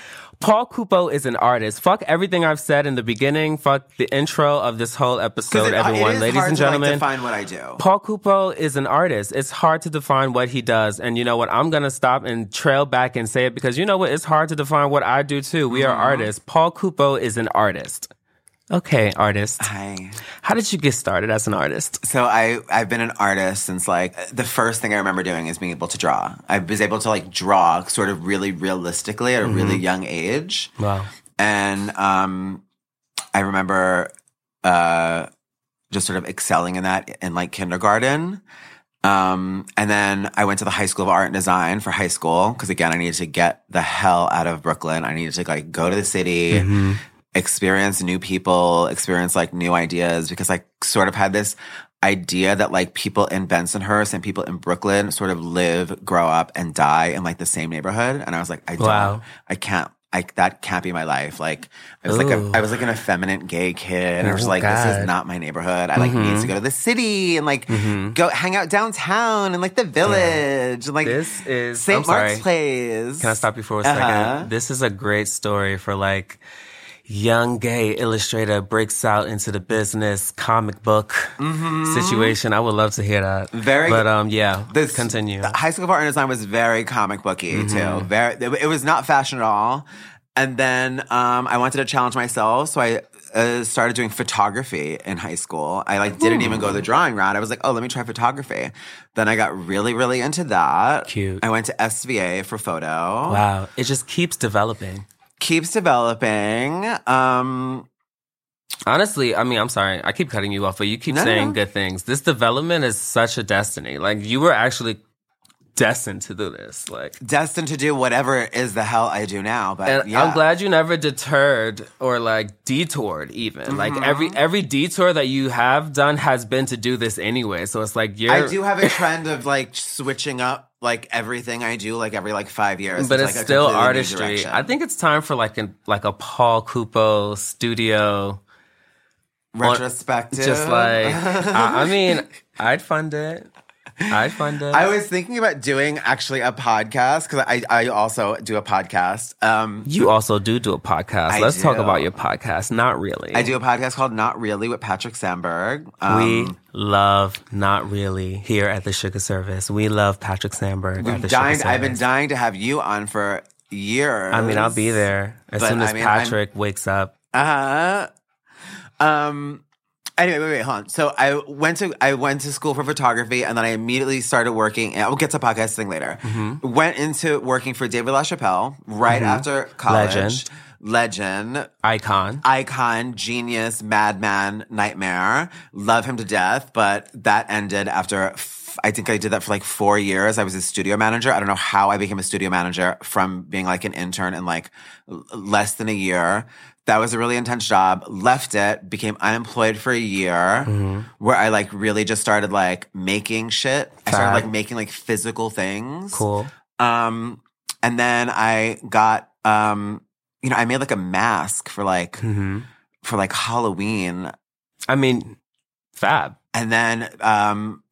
Paul 0.41 0.65
Cupo 0.65 1.07
is 1.07 1.25
an 1.27 1.35
artist. 1.35 1.81
Fuck 1.81 2.01
everything 2.07 2.43
I've 2.43 2.59
said 2.59 2.87
in 2.87 2.95
the 2.95 3.03
beginning. 3.03 3.57
Fuck 3.59 3.95
the 3.97 4.05
intro 4.13 4.57
of 4.59 4.79
this 4.79 4.95
whole 4.95 5.19
episode, 5.19 5.67
it- 5.67 5.73
everyone, 5.75 6.11
it 6.11 6.15
is 6.15 6.21
ladies 6.21 6.35
hard 6.39 6.47
and 6.49 6.57
to, 6.57 6.63
like, 6.63 6.71
gentlemen. 6.71 6.91
define 6.93 7.21
what 7.23 7.33
I 7.35 7.43
do. 7.43 7.75
Paul 7.77 7.99
Cupo 7.99 8.49
is 8.49 8.75
an 8.75 8.87
artist. 8.87 9.31
It's 9.35 9.51
hard 9.51 9.83
to 9.83 9.89
define 9.91 10.33
what 10.33 10.49
he 10.49 10.61
does. 10.63 10.99
And 10.99 11.15
you 11.17 11.23
know 11.23 11.37
what? 11.37 11.51
I'm 11.51 11.69
going 11.69 11.83
to 11.83 11.91
stop 11.91 12.23
and 12.25 12.51
trail 12.51 12.85
back 12.87 13.15
and 13.15 13.29
say 13.29 13.45
it 13.45 13.53
because 13.53 13.77
you 13.77 13.85
know 13.85 13.97
what? 13.97 14.11
It's 14.11 14.25
hard 14.25 14.49
to 14.49 14.55
define 14.55 14.89
what 14.89 15.03
I 15.03 15.21
do 15.21 15.41
too. 15.41 15.69
We 15.69 15.81
Mm-hmm. 15.81 15.91
are 15.91 15.95
artists. 15.95 16.41
Paul 16.45 16.71
Cupo 16.71 17.15
is 17.15 17.37
an 17.37 17.47
artist. 17.49 18.11
Okay, 18.71 19.11
artist. 19.17 19.61
Hi. 19.63 20.11
How 20.41 20.55
did 20.55 20.71
you 20.71 20.79
get 20.79 20.93
started 20.93 21.29
as 21.29 21.45
an 21.45 21.53
artist? 21.53 22.05
So 22.05 22.23
I 22.23 22.59
I've 22.71 22.87
been 22.87 23.01
an 23.01 23.11
artist 23.19 23.65
since 23.65 23.85
like 23.85 24.15
the 24.29 24.45
first 24.45 24.81
thing 24.81 24.93
I 24.93 24.97
remember 24.97 25.23
doing 25.23 25.47
is 25.47 25.57
being 25.57 25.71
able 25.73 25.89
to 25.89 25.97
draw. 25.97 26.35
I 26.47 26.59
was 26.59 26.79
able 26.79 26.99
to 26.99 27.09
like 27.09 27.29
draw 27.29 27.83
sort 27.83 28.07
of 28.07 28.25
really 28.25 28.53
realistically 28.53 29.35
at 29.35 29.43
a 29.43 29.47
really 29.47 29.75
young 29.75 30.05
age. 30.05 30.71
Wow. 30.79 31.05
and 31.37 31.91
um, 31.97 32.63
I 33.33 33.41
remember 33.41 34.09
uh, 34.63 35.27
just 35.91 36.07
sort 36.07 36.17
of 36.17 36.25
excelling 36.25 36.77
in 36.77 36.83
that 36.83 37.17
in 37.21 37.33
like 37.33 37.51
kindergarten. 37.51 38.41
Um, 39.03 39.65
and 39.75 39.89
then 39.89 40.29
I 40.35 40.45
went 40.45 40.59
to 40.59 40.65
the 40.65 40.71
High 40.71 40.85
School 40.85 41.03
of 41.03 41.09
Art 41.09 41.25
and 41.25 41.33
Design 41.33 41.79
for 41.79 41.89
high 41.89 42.07
school 42.07 42.51
because 42.53 42.69
again, 42.69 42.93
I 42.93 42.97
needed 42.97 43.15
to 43.15 43.25
get 43.25 43.63
the 43.67 43.81
hell 43.81 44.29
out 44.31 44.45
of 44.45 44.61
Brooklyn. 44.61 45.03
I 45.03 45.15
needed 45.15 45.33
to 45.33 45.43
like 45.47 45.71
go 45.71 45.89
to 45.89 45.95
the 45.95 46.03
city, 46.05 46.59
experience 47.35 48.01
new 48.01 48.19
people, 48.19 48.87
experience 48.87 49.35
like 49.35 49.53
new 49.53 49.73
ideas 49.73 50.29
because 50.29 50.49
I 50.49 50.63
sort 50.83 51.07
of 51.07 51.15
had 51.15 51.33
this 51.33 51.55
idea 52.03 52.55
that 52.55 52.71
like 52.71 52.93
people 52.93 53.27
in 53.27 53.47
Bensonhurst 53.47 54.13
and 54.13 54.23
people 54.23 54.43
in 54.43 54.57
Brooklyn 54.57 55.11
sort 55.11 55.29
of 55.29 55.39
live, 55.43 56.03
grow 56.03 56.27
up, 56.27 56.51
and 56.55 56.73
die 56.73 57.07
in 57.07 57.23
like 57.23 57.37
the 57.37 57.45
same 57.45 57.69
neighborhood. 57.69 58.23
And 58.25 58.35
I 58.35 58.39
was 58.39 58.49
like, 58.49 58.63
I 58.69 58.75
don't. 58.75 59.21
I 59.47 59.55
can't. 59.55 59.89
I, 60.13 60.25
that 60.35 60.61
can't 60.61 60.83
be 60.83 60.91
my 60.91 61.05
life. 61.05 61.39
Like 61.39 61.69
I 62.03 62.09
was 62.09 62.17
like 62.17 62.27
a, 62.27 62.37
Ooh. 62.37 62.51
I 62.53 62.59
was 62.59 62.69
like 62.71 62.81
an 62.81 62.89
effeminate 62.89 63.47
gay 63.47 63.71
kid, 63.71 63.95
and 64.19 64.27
I 64.27 64.33
was 64.33 64.43
Oh, 64.43 64.49
like, 64.49 64.61
this 64.61 64.97
is 64.97 65.05
not 65.05 65.25
my 65.25 65.37
neighborhood. 65.37 65.89
I 65.89 65.95
like 65.95 66.11
need 66.11 66.41
to 66.41 66.47
go 66.47 66.55
to 66.55 66.59
the 66.59 66.69
city 66.69 67.37
and 67.37 67.45
like 67.45 67.65
Mm-hmm. 67.67 68.11
go 68.11 68.27
hang 68.27 68.57
out 68.57 68.69
downtown 68.69 69.53
and 69.53 69.61
like 69.61 69.75
the 69.75 69.85
village 69.85 70.87
and 70.87 70.93
like 70.93 71.07
This 71.07 71.47
is 71.47 71.79
St. 71.79 72.05
Mark's 72.05 72.39
Place. 72.41 73.21
Can 73.21 73.29
I 73.29 73.33
stop 73.35 73.55
you 73.55 73.63
for 73.63 73.77
a 73.79 73.83
Uh-huh. 73.85 73.95
second? 74.35 74.49
This 74.49 74.69
is 74.69 74.81
a 74.81 74.89
great 74.89 75.29
story 75.29 75.77
for 75.77 75.95
like 75.95 76.39
young 77.11 77.57
gay 77.57 77.91
illustrator 77.91 78.61
breaks 78.61 79.03
out 79.03 79.27
into 79.27 79.51
the 79.51 79.59
business 79.59 80.31
comic 80.31 80.81
book 80.81 81.13
situation. 81.93 82.53
I 82.53 82.59
would 82.59 82.73
love 82.73 82.93
to 82.95 83.03
hear 83.03 83.21
that. 83.21 83.47
Mm-hmm. 83.47 83.59
Very 83.59 83.89
but 83.89 84.07
um, 84.07 84.29
yeah. 84.29 84.65
This 84.73 84.95
continue. 84.95 85.41
the 85.41 85.51
High 85.53 85.71
School 85.71 85.83
of 85.85 85.89
Art 85.89 86.01
and 86.01 86.09
Design 86.09 86.27
was 86.27 86.45
very 86.45 86.83
comic 86.83 87.21
booky 87.21 87.51
Mm-hmm. 87.51 87.99
too. 87.99 88.05
Very, 88.05 88.35
it, 88.35 88.63
it 88.63 88.67
was 88.67 88.83
not 88.83 89.05
fashion 89.05 89.39
at 89.39 89.43
all. 89.43 89.85
And 90.35 90.55
then 90.55 91.01
um, 91.09 91.47
I 91.47 91.57
wanted 91.57 91.77
to 91.77 91.85
challenge 91.85 92.15
myself, 92.15 92.69
so 92.69 92.79
I 92.79 93.01
uh, 93.33 93.65
started 93.65 93.95
doing 93.97 94.09
photography 94.09 94.97
in 95.05 95.17
high 95.17 95.35
school. 95.35 95.83
I 95.85 95.97
like 95.97 96.19
didn't 96.19 96.41
even 96.43 96.61
go 96.61 96.71
the 96.71 96.81
drawing 96.81 97.15
route. 97.15 97.35
I 97.35 97.41
was 97.41 97.49
like, 97.49 97.59
oh, 97.65 97.73
let 97.73 97.83
me 97.83 97.89
try 97.89 98.03
photography. 98.03 98.71
Then 99.15 99.27
I 99.27 99.35
got 99.35 99.53
really, 99.57 99.93
really 99.93 100.21
into 100.21 100.45
that. 100.45 101.07
Cute. 101.07 101.43
I 101.43 101.49
went 101.49 101.65
to 101.65 101.75
SVA 101.77 102.45
for 102.45 102.57
photo. 102.57 102.85
Wow, 102.85 103.67
it 103.75 103.83
just 103.83 104.07
keeps 104.07 104.37
developing. 104.37 105.05
Keeps 105.41 105.71
developing. 105.71 106.85
Um, 107.07 107.87
Honestly, 108.87 109.35
I 109.35 109.43
mean, 109.43 109.59
I'm 109.59 109.69
sorry, 109.69 110.01
I 110.03 110.11
keep 110.11 110.29
cutting 110.29 110.51
you 110.51 110.65
off, 110.65 110.77
but 110.77 110.87
you 110.87 110.97
keep 110.97 111.15
No, 111.15 111.23
saying 111.23 111.49
no. 111.49 111.53
good 111.53 111.69
things. 111.71 112.03
This 112.03 112.21
development 112.21 112.83
is 112.85 112.97
such 112.97 113.37
a 113.37 113.43
destiny. 113.43 113.97
Like 113.97 114.23
you 114.25 114.39
were 114.39 114.53
actually 114.53 114.97
destined 115.75 116.21
to 116.23 116.33
do 116.33 116.49
this. 116.49 116.89
Like 116.89 117.13
destined 117.25 117.67
to 117.69 117.77
do 117.77 117.93
whatever 117.93 118.37
is 118.43 118.73
the 118.73 118.83
hell 118.83 119.05
I 119.05 119.25
do 119.25 119.41
now. 119.43 119.75
But 119.75 120.07
yeah. 120.07 120.23
I'm 120.23 120.33
glad 120.33 120.61
you 120.61 120.69
never 120.69 120.95
deterred 120.97 121.85
or 121.99 122.19
like 122.19 122.63
detoured 122.65 123.31
even. 123.31 123.77
Like 123.77 123.93
Mm-hmm. 123.93 124.03
every 124.03 124.29
every 124.35 124.61
detour 124.61 125.11
that 125.13 125.27
you 125.27 125.49
have 125.49 125.93
done 125.93 126.17
has 126.17 126.45
been 126.45 126.65
to 126.67 126.77
do 126.77 126.97
this 126.97 127.17
anyway. 127.19 127.65
So 127.67 127.81
it's 127.81 127.95
like 127.95 128.19
you're 128.19 128.31
I 128.33 128.47
do 128.47 128.63
have 128.63 128.81
a 128.81 128.89
trend 128.89 129.27
of 129.27 129.45
like 129.45 129.75
switching 129.75 130.39
up 130.41 130.70
like 130.81 131.07
everything 131.11 131.63
I 131.63 131.75
do 131.77 131.95
like 131.95 132.13
every 132.13 132.33
like 132.33 132.49
five 132.49 132.81
years. 132.81 133.07
but 133.07 133.19
like 133.19 133.29
it's 133.29 133.39
a 133.39 133.43
still 133.43 133.67
artistry. 133.67 134.45
I 134.45 134.63
think 134.63 134.81
it's 134.81 134.95
time 134.95 135.21
for 135.21 135.35
like 135.35 135.57
an 135.57 135.75
like 135.87 136.05
a 136.05 136.11
Paul 136.11 136.63
Cupo 136.63 137.35
studio. 137.35 138.41
retrospective. 139.53 140.43
Just 140.45 140.67
like 140.67 141.13
I, 141.13 141.83
I 141.83 141.85
mean, 141.89 142.21
I'd 142.59 142.81
fund 142.81 143.13
it. 143.13 143.47
I'd 144.01 144.31
fund 144.31 144.61
it. 144.61 144.73
I 144.73 144.87
was 144.87 145.07
thinking 145.07 145.37
about 145.37 145.61
doing 145.61 145.97
actually 145.99 146.41
a 146.41 146.51
podcast 146.51 147.23
because 147.29 147.45
I, 147.47 147.63
I 147.69 147.87
also 147.87 148.35
do 148.37 148.57
a 148.57 148.61
podcast. 148.61 149.41
Um, 149.43 149.83
you 149.85 150.09
also 150.09 150.39
do 150.39 150.59
do 150.59 150.73
a 150.73 150.79
podcast. 150.79 151.31
I 151.31 151.39
Let's 151.39 151.61
talk 151.61 151.77
about 151.77 152.01
your 152.01 152.11
podcast. 152.11 152.71
Not 152.71 152.99
really. 152.99 153.33
I 153.35 153.43
do 153.43 153.55
a 153.55 153.59
podcast 153.59 153.93
called 153.95 154.13
Not 154.13 154.39
Really 154.39 154.67
with 154.67 154.79
Patrik 154.81 155.15
Sandberg. 155.15 155.91
Um, 156.01 156.17
we 156.23 156.47
love 156.73 157.43
not 157.51 157.89
really 157.91 158.35
here 158.37 158.67
at 158.67 158.83
the 158.83 158.91
Shugga 158.91 159.21
Service. 159.21 159.69
We 159.69 159.89
love 159.89 160.19
Patrik 160.19 160.53
Sandberg 160.53 161.07
at 161.07 161.21
the 161.21 161.27
dying, 161.27 161.61
I've 161.63 161.81
been 161.81 161.97
dying 161.97 162.29
to 162.29 162.35
have 162.35 162.55
you 162.55 162.81
on 162.81 163.07
for 163.07 163.43
years. 163.69 164.33
I 164.33 164.41
mean, 164.41 164.57
I'll 164.57 164.73
be 164.73 164.91
there 164.91 165.41
as 165.49 165.61
But, 165.61 165.69
soon 165.69 165.81
as 165.81 165.89
I 165.89 165.93
mean, 165.93 166.05
I'm- 166.05 166.27
Patrik 166.27 166.55
wakes 166.55 166.87
up. 166.87 167.17
Uh 167.33 168.07
huh. 168.99 169.05
um 169.05 169.63
anyway, 170.21 170.39
wait, 170.39 170.51
wait, 170.51 170.61
hold 170.61 170.77
on. 170.77 170.89
So 170.89 171.13
I 171.17 171.35
went 171.47 171.77
to 171.77 171.93
I 172.01 172.13
went 172.13 172.41
to 172.41 172.53
school 172.53 172.73
for 172.73 172.83
photography 172.83 173.43
and 173.43 173.57
then 173.57 173.65
I 173.65 173.69
immediately 173.69 174.21
started 174.21 174.53
working 174.53 174.93
and 174.93 175.03
I'll 175.03 175.15
get 175.15 175.31
to 175.31 175.39
podcasting 175.39 175.89
later. 175.89 176.17
Mm-hmm. 176.21 176.73
Went 176.73 176.97
into 176.97 177.39
working 177.39 177.73
for 177.73 177.87
David 177.87 178.13
LaChapelle 178.13 178.75
right 178.87 179.21
after 179.21 179.63
college. 179.77 180.15
Legend. 180.15 180.49
Legend. 180.83 181.69
Icon. 181.83 182.41
Icon, 182.43 183.15
genius, 183.15 183.83
madman, 183.83 184.65
nightmare. 184.69 185.49
Love 185.73 186.05
him 186.05 186.17
to 186.17 186.25
death, 186.25 186.71
but 186.73 187.09
that 187.13 187.45
ended 187.49 187.87
after 187.87 188.31
f- 188.31 188.61
I 188.83 188.91
think 188.91 189.09
I 189.09 189.17
did 189.17 189.31
that 189.31 189.43
for 189.43 189.51
like 189.51 189.63
four 189.63 189.99
years. 189.99 190.37
I 190.37 190.43
was 190.43 190.55
a 190.55 190.61
studio 190.61 190.97
manager. 190.97 191.31
I 191.31 191.39
don't 191.39 191.47
know 191.47 191.55
how 191.55 191.89
I 191.89 191.97
became 191.97 192.19
a 192.19 192.23
studio 192.23 192.49
manager 192.49 192.97
from 193.03 193.43
being 193.43 193.65
like 193.65 193.83
an 193.83 193.93
intern 193.93 194.33
in 194.33 194.45
like 194.45 194.71
less 195.33 195.75
than 195.75 195.89
a 195.89 195.93
year. 195.93 196.45
That 196.87 196.97
was 196.97 197.13
a 197.13 197.19
really 197.19 197.37
intense 197.37 197.67
job. 197.67 198.05
Left 198.07 198.55
it, 198.55 198.89
became 198.89 199.15
unemployed 199.21 199.77
for 199.77 199.91
a 199.91 199.99
year 199.99 200.63
where 201.19 201.35
I 201.35 201.49
like 201.49 201.71
really 201.71 202.03
just 202.03 202.21
started 202.21 202.51
like 202.51 202.93
making 202.95 203.49
shit. 203.49 203.91
I 204.05 204.11
started 204.11 204.33
like 204.33 204.47
making 204.51 204.77
like 204.77 204.89
physical 204.89 205.49
things. 205.49 206.13
Cool. 206.13 206.47
Um, 206.79 207.41
and 207.83 207.99
then 207.99 208.29
I 208.29 208.79
got, 208.89 209.29
um, 209.45 210.01
you 210.41 210.49
know, 210.49 210.55
I 210.55 210.65
made 210.65 210.77
like 210.77 210.91
a 210.91 210.95
mask 210.95 211.69
for 211.69 211.83
like, 211.83 212.17
hmm 212.19 212.59
for 213.03 213.17
like 213.17 213.33
Halloween. 213.33 214.31
I 214.87 214.95
mean, 214.95 215.37
fab. 215.93 216.35
And 216.53 216.71
then, 216.71 217.09
um, 217.19 217.83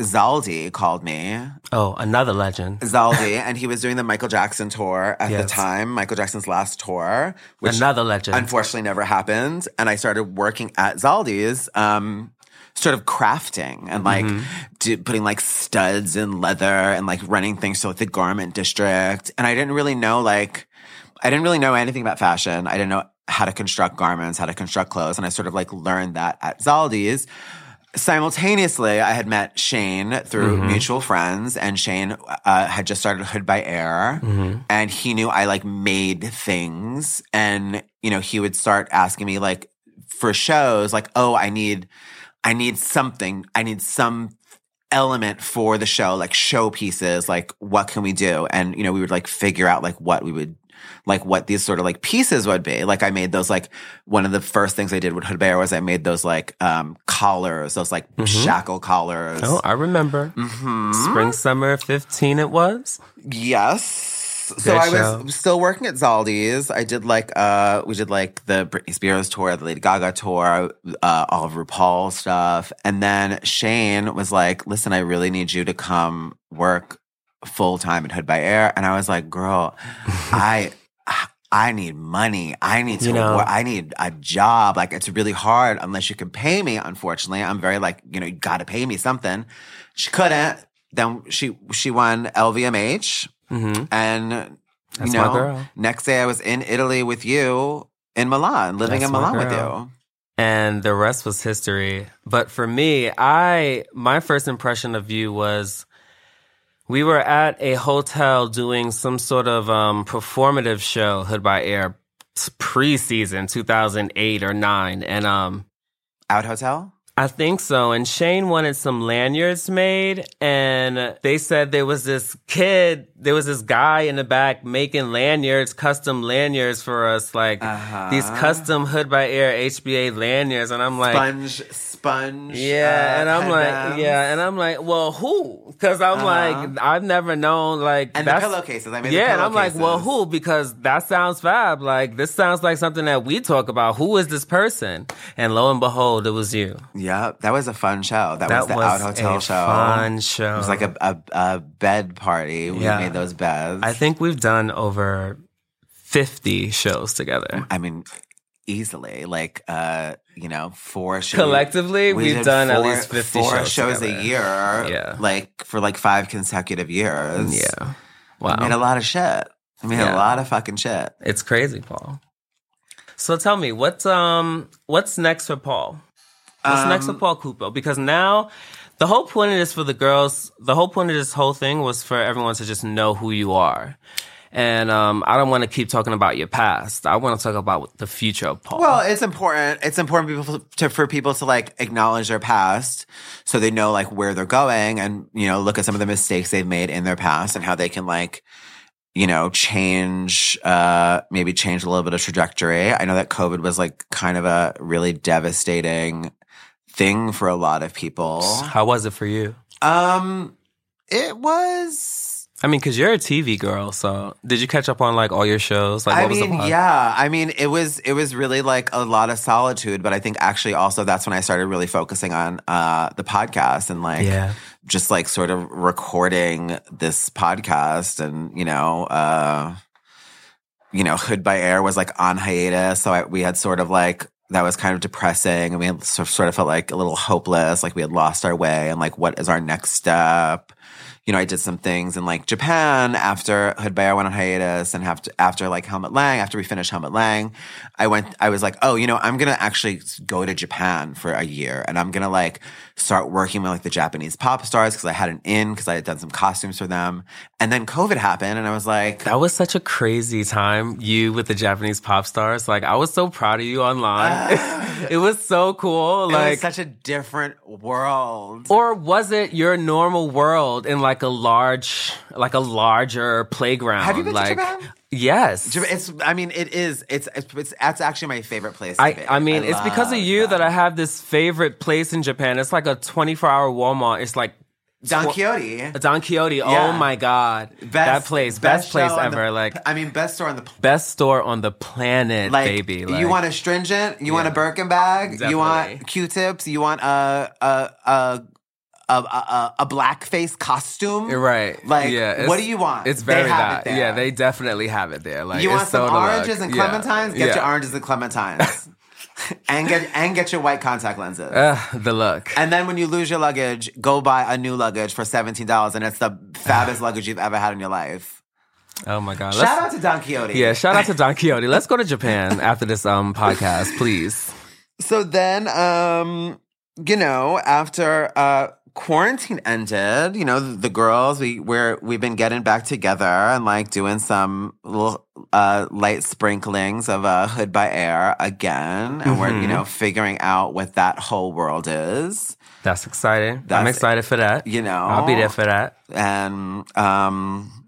Zaldy 0.00 0.72
called 0.72 1.04
me. 1.04 1.40
Oh, 1.72 1.94
another 1.98 2.32
legend. 2.32 2.80
Zaldy, 2.80 3.32
and 3.46 3.56
he 3.56 3.66
was 3.66 3.80
doing 3.80 3.96
the 3.96 4.02
Michael 4.02 4.28
Jackson 4.28 4.68
tour 4.68 5.16
at 5.20 5.30
the 5.30 5.46
time, 5.48 5.90
Michael 5.90 6.16
Jackson's 6.16 6.48
last 6.48 6.80
tour, 6.80 7.34
which 7.60 7.76
another 7.76 8.02
legend. 8.02 8.36
unfortunately 8.36 8.82
never 8.82 9.02
happened. 9.02 9.68
And 9.78 9.88
I 9.88 9.96
started 9.96 10.24
working 10.36 10.72
at 10.76 10.96
Zaldy's, 10.96 11.68
um, 11.74 12.32
sort 12.74 12.94
of 12.94 13.04
crafting 13.04 13.88
and 13.90 14.04
like 14.04 14.24
Mm-hmm. 14.24 14.42
do, 14.78 14.96
putting 14.98 15.22
like 15.24 15.40
studs 15.40 16.16
in 16.16 16.40
leather 16.40 16.64
and 16.64 17.06
like 17.06 17.20
running 17.26 17.56
things 17.56 17.80
to 17.80 17.88
like 17.88 17.96
the 17.98 18.06
garment 18.06 18.54
district. 18.54 19.30
And 19.36 19.46
I 19.46 19.54
didn't 19.54 19.72
really 19.72 19.94
know 19.94 20.20
like, 20.20 20.66
I 21.22 21.28
didn't 21.30 21.42
really 21.42 21.58
know 21.58 21.74
anything 21.74 22.00
about 22.02 22.18
fashion. 22.18 22.66
I 22.66 22.72
didn't 22.72 22.88
know 22.88 23.04
how 23.28 23.44
to 23.44 23.52
construct 23.52 23.96
garments, 23.96 24.38
how 24.38 24.46
to 24.46 24.54
construct 24.54 24.90
clothes. 24.90 25.18
And 25.18 25.26
I 25.26 25.28
sort 25.28 25.46
of 25.46 25.52
like 25.54 25.72
learned 25.72 26.14
that 26.14 26.38
at 26.40 26.60
Zaldy's. 26.60 27.26
Simultaneously, 27.96 29.00
I 29.00 29.12
had 29.12 29.26
met 29.26 29.58
Shane 29.58 30.12
through 30.24 30.56
Mm-hmm. 30.58 30.66
mutual 30.68 31.00
friends, 31.00 31.56
and 31.56 31.78
Shane 31.78 32.16
uh, 32.44 32.66
had 32.66 32.86
just 32.86 33.00
started 33.00 33.24
Hood 33.26 33.44
by 33.44 33.62
Air, 33.62 34.20
Mm-hmm. 34.22 34.60
and 34.68 34.90
he 34.90 35.14
knew 35.14 35.28
I 35.28 35.44
like 35.46 35.64
made 35.64 36.22
things, 36.24 37.22
and 37.32 37.82
you 38.02 38.10
know 38.10 38.20
he 38.20 38.38
would 38.40 38.54
start 38.56 38.88
asking 38.92 39.26
me 39.26 39.38
like 39.38 39.70
for 40.08 40.32
shows, 40.34 40.92
like, 40.92 41.08
oh, 41.16 41.34
I 41.34 41.50
need, 41.50 41.88
I 42.44 42.52
need 42.52 42.78
something, 42.78 43.46
I 43.54 43.62
need 43.62 43.80
some 43.82 44.30
element 44.92 45.40
for 45.40 45.78
the 45.78 45.86
show, 45.86 46.14
like 46.16 46.34
show 46.34 46.70
pieces, 46.70 47.28
like 47.28 47.52
what 47.58 47.88
can 47.88 48.02
we 48.02 48.12
do, 48.12 48.46
and 48.50 48.76
you 48.76 48.82
know 48.84 48.92
we 48.92 49.00
would 49.00 49.10
like 49.10 49.26
figure 49.26 49.66
out 49.66 49.82
like 49.82 50.00
what 50.00 50.22
we 50.22 50.32
would 50.32 50.54
like 51.06 51.24
what 51.24 51.46
these 51.46 51.62
sort 51.62 51.78
of 51.78 51.84
like 51.84 52.02
pieces 52.02 52.46
would 52.46 52.62
be. 52.62 52.84
Like 52.84 53.02
I 53.02 53.10
made 53.10 53.32
those 53.32 53.50
like 53.50 53.68
one 54.04 54.26
of 54.26 54.32
the 54.32 54.40
first 54.40 54.76
things 54.76 54.92
I 54.92 54.98
did 54.98 55.12
with 55.12 55.24
Hood 55.24 55.38
Bear 55.38 55.58
was 55.58 55.72
I 55.72 55.80
made 55.80 56.04
those 56.04 56.24
like 56.24 56.54
um 56.62 56.96
collars, 57.06 57.74
those 57.74 57.90
like 57.92 58.06
shackle 58.26 58.80
collars. 58.80 59.40
oh, 59.42 59.60
I 59.64 59.72
remember. 59.72 60.32
Mm-hmm. 60.36 60.92
Spring, 60.92 61.32
summer 61.32 61.76
15 61.76 62.38
it 62.38 62.50
was. 62.50 63.00
Yes. 63.22 63.84
So 64.58 64.72
Good 64.72 64.76
I 64.78 64.90
show. 64.90 65.22
was 65.22 65.34
still 65.36 65.60
working 65.60 65.86
at 65.86 65.94
Zaldy's. 65.94 66.70
I 66.72 66.82
did 66.84 67.04
like 67.04 67.30
uh 67.36 67.82
we 67.86 67.94
did 67.94 68.10
like 68.10 68.44
the 68.46 68.66
Britney 68.66 68.92
Spears 68.92 69.28
tour, 69.28 69.56
the 69.56 69.64
Lady 69.64 69.80
Gaga 69.80 70.12
tour, 70.12 70.72
uh 71.02 71.26
all 71.28 71.44
of 71.44 71.52
RuPaul 71.52 72.10
stuff. 72.10 72.72
And 72.84 73.00
then 73.02 73.38
Shane 73.44 74.12
was 74.14 74.32
like, 74.32 74.66
"Listen, 74.66 74.92
I 74.92 74.98
really 74.98 75.30
need 75.30 75.52
you 75.52 75.64
to 75.64 75.74
come 75.74 76.36
work 76.50 76.99
full 77.46 77.78
time 77.78 78.04
at 78.04 78.12
Hood 78.12 78.26
by 78.26 78.40
Air." 78.40 78.72
And 78.76 78.84
I 78.86 78.96
was 78.96 79.08
like, 79.08 79.30
"Girl, 79.30 79.76
I 80.32 80.72
I 81.52 81.72
need 81.72 81.96
money. 81.96 82.54
I 82.62 82.82
need 82.82 83.00
to 83.00 83.06
You 83.06 83.12
know- 83.14 83.36
work. 83.38 83.46
I 83.48 83.62
need 83.64 83.92
a 83.98 84.10
job. 84.12 84.76
Like 84.76 84.92
it's 84.92 85.08
really 85.08 85.32
hard 85.32 85.78
unless 85.80 86.08
you 86.08 86.14
can 86.16 86.30
pay 86.30 86.62
me. 86.62 86.76
Unfortunately, 86.76 87.42
I'm 87.42 87.60
very 87.60 87.78
like, 87.80 88.02
you 88.10 88.20
know, 88.20 88.26
you 88.26 88.32
got 88.32 88.58
to 88.58 88.64
pay 88.64 88.86
me 88.86 88.96
something. 88.96 89.44
She 89.94 90.10
couldn't. 90.10 90.64
Then 90.92 91.22
she 91.30 91.56
she 91.72 91.90
won 91.90 92.26
LVMH. 92.36 93.28
hmm 93.48 93.84
And 93.90 94.30
That's 94.98 95.12
you 95.12 95.18
know, 95.18 95.32
girl. 95.32 95.66
next 95.76 96.04
day 96.04 96.20
I 96.22 96.26
was 96.26 96.40
in 96.40 96.62
Italy 96.62 97.02
with 97.02 97.24
you 97.24 97.88
in 98.14 98.28
Milan, 98.28 98.78
living 98.78 99.00
That's 99.00 99.08
in 99.10 99.12
Milan 99.12 99.36
with 99.36 99.52
you. 99.52 99.90
And 100.38 100.82
the 100.82 100.94
rest 100.94 101.26
was 101.26 101.42
history. 101.42 102.06
But 102.24 102.50
for 102.50 102.66
me, 102.66 103.10
I 103.18 103.84
my 103.92 104.20
first 104.20 104.46
impression 104.48 104.94
of 104.94 105.10
you 105.10 105.32
was 105.32 105.84
we 106.90 107.04
were 107.04 107.20
at 107.20 107.62
a 107.62 107.74
hotel 107.74 108.48
doing 108.48 108.90
some 108.90 109.20
sort 109.20 109.46
of 109.46 109.70
um, 109.70 110.04
performative 110.04 110.80
show, 110.80 111.22
Hood 111.22 111.40
by 111.40 111.62
Air, 111.62 111.96
pre-season 112.58 113.46
2008 113.46 114.42
or 114.42 114.54
9 114.54 115.02
and 115.02 115.26
um 115.26 115.66
Out 116.28 116.44
hotel? 116.46 116.92
I 117.20 117.26
think 117.26 117.60
so. 117.60 117.92
And 117.92 118.08
Shane 118.08 118.48
wanted 118.48 118.74
some 118.76 119.02
lanyards 119.02 119.68
made, 119.68 120.24
and 120.40 121.16
they 121.20 121.36
said 121.36 121.70
there 121.70 121.84
was 121.84 122.04
this 122.04 122.34
kid, 122.46 123.08
there 123.14 123.34
was 123.34 123.44
this 123.44 123.60
guy 123.60 124.02
in 124.10 124.16
the 124.16 124.24
back 124.24 124.64
making 124.64 125.12
lanyards, 125.12 125.74
custom 125.74 126.22
lanyards 126.22 126.82
for 126.82 126.98
us, 127.14 127.34
like 127.34 127.62
Uh-huh. 127.62 128.08
these 128.10 128.24
custom 128.44 128.86
Hood 128.86 129.10
by 129.10 129.28
Air 129.28 129.52
HBA 129.68 130.16
lanyards. 130.16 130.70
And 130.70 130.82
I'm 130.82 130.98
like, 130.98 131.12
Sponge, 131.14 131.62
sponge. 131.72 132.56
yeah, 132.56 132.88
uh, 133.16 133.20
and 133.20 133.28
I'm 133.28 133.48
like, 133.50 133.98
yeah, 134.00 134.32
and 134.32 134.40
I'm 134.40 134.56
like, 134.56 134.78
well, 134.90 135.12
who? 135.12 135.60
Because 135.72 136.00
I'm 136.00 136.24
like, 136.24 136.78
I've 136.80 137.04
never 137.04 137.36
known 137.36 137.80
like 137.80 138.08
Uh-huh. 138.08 138.18
And 138.20 138.26
the 138.26 138.30
that's- 138.32 138.48
pillowcases. 138.50 138.92
I 138.94 139.00
the 139.02 139.10
yeah, 139.12 139.32
and 139.34 139.42
I'm 139.42 139.52
like, 139.62 139.74
well, 139.74 139.98
who? 139.98 140.24
Because 140.24 140.74
that 140.88 141.00
sounds 141.12 141.40
fab. 141.40 141.82
Like 141.82 142.16
this 142.16 142.30
sounds 142.40 142.62
like 142.62 142.78
something 142.78 143.04
that 143.04 143.24
we 143.28 143.40
talk 143.40 143.68
about. 143.68 143.96
Who 143.96 144.16
is 144.16 144.28
this 144.28 144.46
person? 144.46 145.06
And 145.36 145.54
lo 145.54 145.70
and 145.70 145.80
behold, 145.80 146.26
it 146.26 146.30
was 146.42 146.54
you. 146.54 146.76
Yeah, 146.94 147.09
that 147.40 147.52
was 147.52 147.68
a 147.68 147.74
fun 147.74 148.02
show. 148.02 148.36
That, 148.38 148.48
That 148.48 148.60
was 148.60 148.68
the 148.68 148.74
was 148.76 148.84
out 148.84 149.00
hotel 149.00 149.40
show. 149.40 149.54
fun 149.66 150.20
show. 150.20 150.54
It 150.54 150.58
was 150.58 150.68
like 150.68 150.82
a, 150.82 150.94
a, 151.00 151.16
a 151.32 151.58
bed 151.60 152.16
party. 152.16 152.70
We 152.70 152.84
Yeah. 152.84 152.98
made 152.98 153.12
those 153.12 153.32
beds. 153.32 153.80
I 153.82 153.92
think 153.92 154.20
we've 154.20 154.38
done 154.40 154.70
over 154.70 155.38
50 156.04 156.70
shows 156.70 157.14
together. 157.14 157.66
I 157.70 157.78
mean, 157.78 158.04
easily. 158.66 159.24
Like, 159.24 159.62
uh, 159.68 160.14
you 160.36 160.48
know, 160.48 160.70
four 160.74 161.22
shows. 161.22 161.38
Collectively, 161.40 162.12
We 162.12 162.24
we've 162.24 162.36
did 162.36 162.44
done 162.44 162.70
at 162.70 162.82
least 162.82 163.08
50 163.10 163.38
four 163.40 163.64
shows 163.66 164.02
a 164.02 164.22
year. 164.22 164.40
Yeah. 164.40 165.16
Like, 165.18 165.64
for 165.64 165.80
like 165.80 165.96
five 165.96 166.28
consecutive 166.28 166.90
years. 166.90 167.54
Yeah. 167.56 167.94
wow. 168.40 168.56
I 168.58 168.62
made 168.68 168.74
a 168.74 168.78
lot 168.78 168.96
of 168.96 169.04
shit. 169.04 169.22
I 169.82 169.86
made 169.86 169.98
Yeah. 169.98 170.14
a 170.14 170.16
lot 170.16 170.38
of 170.38 170.48
fucking 170.48 170.76
shit. 170.76 171.12
It's 171.20 171.42
crazy, 171.42 171.80
Paul. 171.80 172.20
So 173.16 173.36
tell 173.36 173.56
me, 173.58 173.70
what's 173.70 174.06
um 174.06 174.68
what's 174.86 175.18
next 175.18 175.46
for 175.46 175.56
Paul? 175.56 176.00
What's 176.62 176.86
next 176.88 177.08
Um, 177.08 177.14
for 177.14 177.18
Paul 177.20 177.36
Cupo? 177.36 177.70
Because 177.70 177.98
now 177.98 178.50
the 178.98 179.06
whole 179.06 179.26
point 179.26 179.52
of 179.52 179.58
this 179.58 179.72
for 179.72 179.84
the 179.84 179.94
girls, 179.94 180.52
the 180.58 180.74
whole 180.74 180.88
point 180.88 181.10
of 181.10 181.16
this 181.16 181.32
whole 181.32 181.54
thing 181.54 181.80
was 181.80 182.02
for 182.02 182.20
everyone 182.20 182.54
to 182.56 182.64
just 182.64 182.84
know 182.84 183.14
who 183.14 183.30
you 183.30 183.52
are. 183.52 183.96
And 184.52 184.90
um, 184.90 185.22
I 185.28 185.36
don't 185.36 185.48
want 185.48 185.62
to 185.62 185.70
keep 185.70 185.88
talking 185.88 186.12
about 186.12 186.36
your 186.36 186.48
past. 186.48 187.06
I 187.06 187.16
want 187.16 187.38
to 187.38 187.42
talk 187.42 187.54
about 187.54 187.96
the 187.98 188.06
future 188.06 188.48
of 188.48 188.62
Paul. 188.62 188.80
Well, 188.80 189.00
it's 189.00 189.22
important. 189.22 189.80
It's 189.84 189.96
important 189.96 190.28
people 190.28 190.58
to, 190.76 190.90
for 190.90 191.06
people 191.06 191.34
to 191.34 191.44
like 191.44 191.74
acknowledge 191.78 192.28
their 192.28 192.40
past, 192.40 193.06
so 193.44 193.60
they 193.60 193.70
know 193.70 193.92
like 193.92 194.10
where 194.10 194.34
they're 194.34 194.46
going, 194.46 194.98
and 194.98 195.26
you 195.34 195.46
know 195.46 195.60
look 195.60 195.78
at 195.78 195.84
some 195.84 195.94
of 195.94 196.00
the 196.00 196.06
mistakes 196.06 196.50
they've 196.50 196.66
made 196.66 196.90
in 196.90 197.04
their 197.04 197.14
past 197.14 197.54
and 197.54 197.64
how 197.64 197.76
they 197.76 197.88
can 197.88 198.06
like, 198.06 198.42
you 199.14 199.28
know, 199.28 199.50
change, 199.50 200.58
uh, 200.64 201.20
maybe 201.30 201.52
change 201.52 201.84
a 201.84 201.88
little 201.88 202.02
bit 202.02 202.12
of 202.12 202.20
trajectory. 202.20 202.92
I 202.92 203.04
know 203.04 203.14
that 203.14 203.30
COVID 203.30 203.60
was 203.60 203.78
like 203.78 204.04
kind 204.10 204.36
of 204.36 204.44
a 204.44 204.74
really 204.80 205.12
devastating 205.12 206.32
thing 207.00 207.32
for 207.32 207.48
a 207.48 207.56
lot 207.56 207.82
of 207.82 207.94
people. 207.94 208.42
How 208.44 208.84
was 208.84 209.06
it 209.06 209.12
for 209.14 209.24
you? 209.26 209.54
Um, 209.80 210.56
it 211.08 211.34
was. 211.36 212.46
I 212.62 212.66
mean, 212.66 212.78
because 212.78 212.98
you're 212.98 213.14
a 213.14 213.16
TV 213.18 213.58
girl, 213.58 213.90
so 213.90 214.36
did 214.44 214.60
you 214.60 214.68
catch 214.68 214.90
up 214.90 215.00
on 215.00 215.16
like 215.16 215.32
all 215.32 215.46
your 215.46 215.58
shows? 215.58 216.06
Like, 216.06 216.16
what 216.16 216.24
I 216.24 216.26
was 216.28 216.38
the 216.40 216.46
mean, 216.46 216.68
yeah. 216.68 217.14
I 217.16 217.30
mean, 217.30 217.52
it 217.56 217.68
was 217.68 218.00
it 218.00 218.12
was 218.12 218.34
really 218.34 218.60
like 218.60 218.90
a 218.92 219.02
lot 219.02 219.30
of 219.30 219.38
solitude, 219.38 220.02
but 220.02 220.12
I 220.12 220.20
think 220.20 220.36
actually 220.40 220.74
also 220.74 221.04
that's 221.04 221.24
when 221.26 221.32
I 221.32 221.40
started 221.40 221.68
really 221.68 221.86
focusing 221.86 222.34
on 222.34 222.60
uh 222.68 223.08
the 223.16 223.24
podcast 223.24 223.88
and 223.88 224.02
like 224.02 224.26
Yeah. 224.26 224.52
just 224.84 225.10
like 225.10 225.26
sort 225.26 225.48
of 225.50 225.70
recording 225.70 226.78
this 226.92 227.30
podcast 227.30 228.20
and 228.20 228.52
you 228.58 228.66
know 228.66 229.04
uh 229.04 229.74
you 230.92 231.02
know 231.04 231.16
Hood 231.16 231.42
by 231.42 231.60
Air 231.60 231.82
was 231.82 231.96
like 231.96 232.10
on 232.20 232.36
hiatus, 232.36 233.00
so 233.00 233.10
I, 233.10 233.24
we 233.24 233.40
had 233.40 233.56
sort 233.56 233.80
of 233.80 233.88
like 233.88 234.26
that 234.50 234.62
was 234.62 234.76
kind 234.76 234.94
of 234.94 235.00
depressing, 235.00 235.72
and 235.72 235.78
we 235.78 235.86
had 235.86 236.02
sort 236.02 236.48
of 236.48 236.54
felt 236.54 236.68
like 236.68 236.90
a 236.90 236.96
little 236.96 237.16
hopeless, 237.16 237.82
like 237.82 237.94
we 237.94 238.02
had 238.02 238.12
lost 238.12 238.44
our 238.44 238.54
way, 238.54 238.90
and 238.90 238.98
like 238.98 239.16
what 239.16 239.38
is 239.38 239.48
our 239.48 239.60
next 239.60 239.92
step? 239.92 240.72
You 241.26 241.32
know, 241.32 241.38
I 241.38 241.44
did 241.44 241.58
some 241.58 241.78
things 241.78 242.16
in 242.16 242.24
like 242.24 242.46
Japan 242.46 243.14
after 243.14 243.74
by 243.92 244.12
went 244.12 244.26
on 244.26 244.32
hiatus, 244.32 244.94
and 244.94 245.04
after 245.04 245.30
after 245.38 245.68
like 245.68 245.86
Helmut 245.86 246.12
Lang, 246.12 246.40
after 246.40 246.58
we 246.58 246.64
finished 246.64 246.90
Helmut 246.90 247.12
Lang, 247.12 247.52
I 247.96 248.08
went. 248.08 248.34
I 248.40 248.48
was 248.50 248.62
like, 248.62 248.76
oh, 248.82 248.96
you 248.96 249.06
know, 249.06 249.18
I'm 249.18 249.36
gonna 249.36 249.56
actually 249.58 250.00
go 250.26 250.44
to 250.44 250.54
Japan 250.54 251.14
for 251.14 251.32
a 251.32 251.44
year, 251.44 251.84
and 251.86 251.98
I'm 251.98 252.10
gonna 252.10 252.30
like 252.30 252.60
start 253.00 253.30
working 253.30 253.62
with 253.62 253.70
like 253.70 253.82
the 253.82 253.90
Japanese 253.90 254.36
pop 254.36 254.64
stars 254.64 254.94
because 254.94 255.06
I 255.06 255.12
had 255.12 255.28
an 255.28 255.40
in 255.44 255.72
because 255.72 255.88
I 255.88 255.94
had 255.94 256.04
done 256.04 256.18
some 256.18 256.30
costumes 256.30 256.78
for 256.78 256.86
them, 256.86 257.24
and 257.58 257.72
then 257.72 257.86
COVID 257.86 258.16
happened, 258.16 258.58
and 258.58 258.66
I 258.66 258.72
was 258.72 258.86
like, 258.86 259.24
That 259.24 259.40
was 259.40 259.52
such 259.52 259.74
a 259.74 259.80
crazy 259.80 260.44
time, 260.44 260.98
you 261.00 261.32
with 261.32 261.46
the 261.46 261.54
Japanese 261.54 262.00
pop 262.00 262.26
stars. 262.26 262.68
Like, 262.68 262.84
I 262.84 262.96
was 262.96 263.12
so 263.12 263.28
proud 263.28 263.60
of 263.60 263.66
you 263.66 263.82
online. 263.82 264.32
Ah. 264.58 265.06
it 265.10 265.16
was 265.16 265.44
so 265.44 265.74
cool. 265.74 266.30
Like, 266.30 266.58
such 266.58 266.78
a 266.78 266.84
different 266.84 267.54
world. 267.68 268.66
or 268.70 268.94
was 268.94 269.32
it 269.32 269.52
your 269.52 269.76
normal 269.76 270.30
world 270.30 270.86
in 270.86 271.00
like 271.00 271.22
a 271.22 271.28
large, 271.28 272.12
like 272.34 272.54
a 272.54 272.60
larger 272.60 273.44
playground? 273.44 274.04
Have 274.04 274.16
you 274.16 274.24
been 274.24 274.32
to 274.32 274.38
like, 274.38 274.58
Japan? 274.58 274.92
Yes. 275.10 275.74
It's. 275.74 276.12
I 276.24 276.34
mean, 276.34 276.52
it 276.52 276.72
is. 276.72 277.04
It's. 277.08 277.28
It's. 277.34 277.52
it's 277.54 277.74
that's 277.80 278.00
actually 278.00 278.28
my 278.28 278.42
favorite 278.42 278.74
place. 278.74 278.96
I. 278.98 279.26
I 279.28 279.40
mean, 279.40 279.64
it's 279.64 279.80
because 279.80 280.12
of 280.12 280.18
you 280.18 280.46
that 280.46 280.60
I 280.60 280.70
have 280.70 280.94
this 280.96 281.20
favorite 281.20 281.80
place 281.80 282.12
in 282.12 282.22
Japan. 282.22 282.58
It's 282.58 282.72
like 282.72 282.86
a 282.86 282.94
24 282.94 283.50
hour 283.50 283.70
Walmart. 283.70 284.22
It's 284.22 284.36
like 284.36 284.54
Don 285.02 285.26
Quijote. 285.26 285.98
Don 286.00 286.20
Quijote. 286.20 286.62
Oh 286.64 286.70
yeah. 286.70 286.88
Oh 286.88 286.92
my 286.92 287.16
God. 287.16 287.70
that 287.80 288.24
place. 288.26 288.58
Best, 288.58 288.90
place 288.92 289.10
ever. 289.10 289.46
the- 289.46 289.50
like, 289.50 289.74
I 289.86 289.94
mean, 289.94 290.10
best 290.10 290.34
store 290.34 290.48
on 290.48 290.56
the 290.56 290.70
best 290.80 291.10
store 291.10 291.42
on 291.42 291.60
the 291.60 291.72
planet, 291.72 292.52
like, 292.52 292.66
baby. 292.66 293.06
Like, 293.06 293.20
you 293.20 293.28
want 293.28 293.46
a 293.46 293.52
stringent, 293.52 294.20
you 294.20 294.32
want 294.34 294.46
a 294.46 294.50
Birkin 294.50 294.88
bag, 294.88 295.40
you 295.40 295.56
want 295.58 296.06
Q-tips, 296.06 296.68
you 296.68 296.80
want 296.80 297.00
a 297.00 297.50
a 297.60 297.90
a 298.04 298.42
a, 299.10 299.22
a, 299.22 299.74
a 299.80 299.86
blackface 299.86 300.58
costume, 300.58 301.28
You're 301.30 301.40
right. 301.40 301.84
Like, 301.86 302.10
yeah, 302.10 302.46
what 302.46 302.56
do 302.58 302.64
you 302.64 302.76
want? 302.78 303.06
It's 303.06 303.22
They 303.22 303.34
very 303.34 303.48
have 303.48 303.58
that. 303.58 303.80
it 303.80 303.84
there. 303.90 303.96
Yeah, 303.98 304.12
they 304.12 304.30
definitely 304.30 304.88
have 304.88 305.12
it 305.12 305.22
there. 305.24 305.44
Like, 305.44 305.62
you 305.62 305.70
want 305.70 305.88
some 305.88 306.08
so 306.08 306.14
oranges 306.14 306.60
and 306.60 306.74
Yeah. 306.74 306.88
clementines? 306.88 307.34
Get 307.36 307.48
Yeah. 307.48 307.54
your 307.56 307.64
oranges 307.64 307.92
and 307.94 308.02
clementines, 308.02 308.88
and 309.68 309.88
get 309.88 310.08
and 310.14 310.34
get 310.34 310.52
your 310.52 310.60
white 310.60 310.80
contact 310.80 311.18
lenses. 311.18 311.50
Ugh, 311.52 312.02
the 312.02 312.12
look. 312.12 312.50
And 312.56 312.72
then 312.72 312.86
when 312.86 312.96
you 312.98 313.06
lose 313.06 313.28
your 313.30 313.38
luggage, 313.38 313.90
go 314.00 314.20
buy 314.20 314.52
a 314.52 314.56
new 314.58 314.76
luggage 314.76 315.12
for 315.14 315.24
seventeen 315.24 315.66
dollars, 315.66 315.94
and 315.94 316.04
it's 316.04 316.18
the 316.18 316.38
fattest 316.54 317.00
luggage 317.06 317.26
you've 317.28 317.38
ever 317.38 317.58
had 317.58 317.72
in 317.72 317.80
your 317.80 317.88
life. 317.90 318.42
Oh 319.06 319.20
my 319.20 319.34
god. 319.34 319.54
Shout 319.54 319.62
Let's- 319.62 319.82
out 319.82 319.90
to 319.92 319.98
Don 320.00 320.20
Quijote. 320.20 320.54
Yeah, 320.54 320.72
shout 320.74 320.94
out 320.94 321.06
to 321.06 321.14
Don 321.14 321.34
Quijote. 321.38 321.68
Let's 321.68 321.86
go 321.86 321.96
to 321.96 322.04
Japan 322.04 322.60
after 322.60 322.84
this 322.84 323.06
um 323.06 323.32
podcast, 323.34 323.96
please. 323.96 324.52
So 325.00 325.22
then, 325.24 325.66
um, 325.68 326.60
you 327.06 327.16
know, 327.16 327.58
after 327.58 328.30
uh, 328.36 328.68
quarantine 328.94 329.60
ended, 329.64 330.36
you 330.36 330.44
know, 330.44 330.60
the, 330.60 330.90
girls 330.90 331.40
we 331.40 331.60
we're 331.60 331.98
we've 332.02 332.20
been 332.20 332.34
getting 332.34 332.62
back 332.62 332.84
together 332.84 333.24
and 333.24 333.64
like 333.64 333.90
doing 333.90 334.18
some 334.18 334.74
little 334.84 335.24
uh, 335.52 335.86
light 335.90 336.24
sprinklings 336.24 337.08
of 337.08 337.24
uh, 337.24 337.46
Hood 337.46 337.72
by 337.72 337.90
Air 337.90 338.36
again, 338.40 339.22
and 339.22 339.38
we're 339.40 339.60
you 339.60 339.68
know 339.68 339.84
figuring 339.84 340.38
out 340.40 340.74
what 340.74 340.94
that 340.94 341.18
whole 341.18 341.52
world 341.52 341.86
is. 341.88 342.56
That's 342.82 343.06
exciting. 343.06 343.64
I'm 343.70 343.86
excited 343.86 344.24
for 344.24 344.36
that. 344.36 344.66
you 344.66 344.82
know. 344.82 344.90
I'll 344.90 345.26
be 345.26 345.34
there 345.34 345.48
for 345.48 345.64
that. 345.64 345.96
and 346.12 346.84
um 346.98 347.79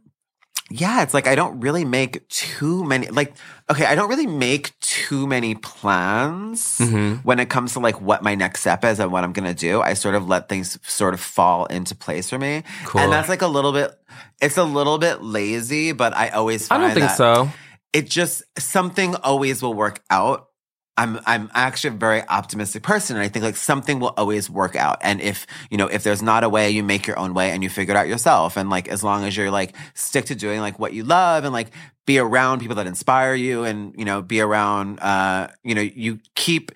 yeah 0.73 1.03
it's 1.03 1.15
like 1.15 1.27
i 1.27 1.35
don't 1.35 1.61
really 1.61 1.85
make 1.85 2.27
too 2.29 2.85
many 2.85 3.07
like 3.09 3.35
okay 3.71 3.85
i 3.85 3.95
don't 3.95 4.09
really 4.09 4.27
make 4.27 4.79
too 4.81 5.27
many 5.27 5.55
plans 5.55 6.79
Mm-hmm. 6.79 7.17
when 7.23 7.39
it 7.41 7.49
comes 7.51 7.73
to 7.75 7.81
like 7.81 8.01
what 8.01 8.23
my 8.23 8.35
next 8.35 8.61
step 8.61 8.85
is 8.85 8.99
and 9.01 9.11
what 9.13 9.25
i'm 9.25 9.33
gonna 9.33 9.55
do 9.55 9.81
i 9.81 9.95
sort 9.95 10.15
of 10.15 10.29
let 10.29 10.49
things 10.49 10.79
sort 10.83 11.15
of 11.15 11.21
fall 11.21 11.67
into 11.67 11.95
place 11.95 12.29
for 12.31 12.39
me 12.39 12.63
Cool. 12.87 13.01
and 13.03 13.13
that's 13.13 13.29
like 13.29 13.43
a 13.43 13.47
little 13.47 13.73
bit 13.73 13.91
it's 14.41 14.57
a 14.59 14.65
little 14.65 14.99
bit 14.99 15.23
lazy 15.23 15.93
but 15.93 16.15
i 16.17 16.29
always 16.31 16.71
I 16.71 16.79
don't 16.79 16.95
think 16.95 17.11
so. 17.11 17.49
it 17.93 18.09
just 18.09 18.43
something 18.59 19.15
always 19.17 19.63
will 19.63 19.75
work 19.75 20.01
out. 20.11 20.49
I'm 20.97 21.21
I'm 21.25 21.51
actually 21.55 21.95
a 21.95 21.99
very 21.99 22.23
optimistic 22.29 22.83
person 22.83 23.17
and 23.17 23.25
I 23.25 23.29
think 23.29 23.45
like 23.45 23.57
something 23.57 23.99
will 23.99 24.13
always 24.17 24.51
work 24.51 24.77
out. 24.77 24.99
And 25.03 25.21
if, 25.21 25.47
you 25.71 25.79
know, 25.79 25.87
if 25.87 26.03
there's 26.03 26.23
not 26.23 26.45
a 26.45 26.49
way, 26.49 26.71
you 26.71 26.83
make 26.83 27.07
your 27.07 27.19
own 27.19 27.33
way 27.33 27.51
and 27.51 27.63
you 27.63 27.71
figure 27.71 27.95
it 27.95 27.97
out 27.97 28.09
yourself. 28.09 28.57
And 28.57 28.69
like 28.69 28.89
as 28.89 29.03
long 29.03 29.25
as 29.25 29.37
you're 29.37 29.51
like 29.51 29.75
stick 29.95 30.27
to 30.27 30.35
doing 30.35 30.61
like 30.61 30.79
what 30.79 30.93
you 30.93 31.05
love 31.05 31.45
and 31.45 31.53
like 31.53 31.71
be 32.05 32.19
around 32.19 32.61
people 32.61 32.77
that 32.77 32.87
inspire 32.87 33.35
you 33.35 33.65
and, 33.65 33.95
you 33.97 34.05
know, 34.05 34.21
be 34.21 34.41
around 34.41 35.01
uh, 35.01 35.49
you 35.65 35.75
know, 35.75 35.81
you 35.81 36.21
keep 36.35 36.73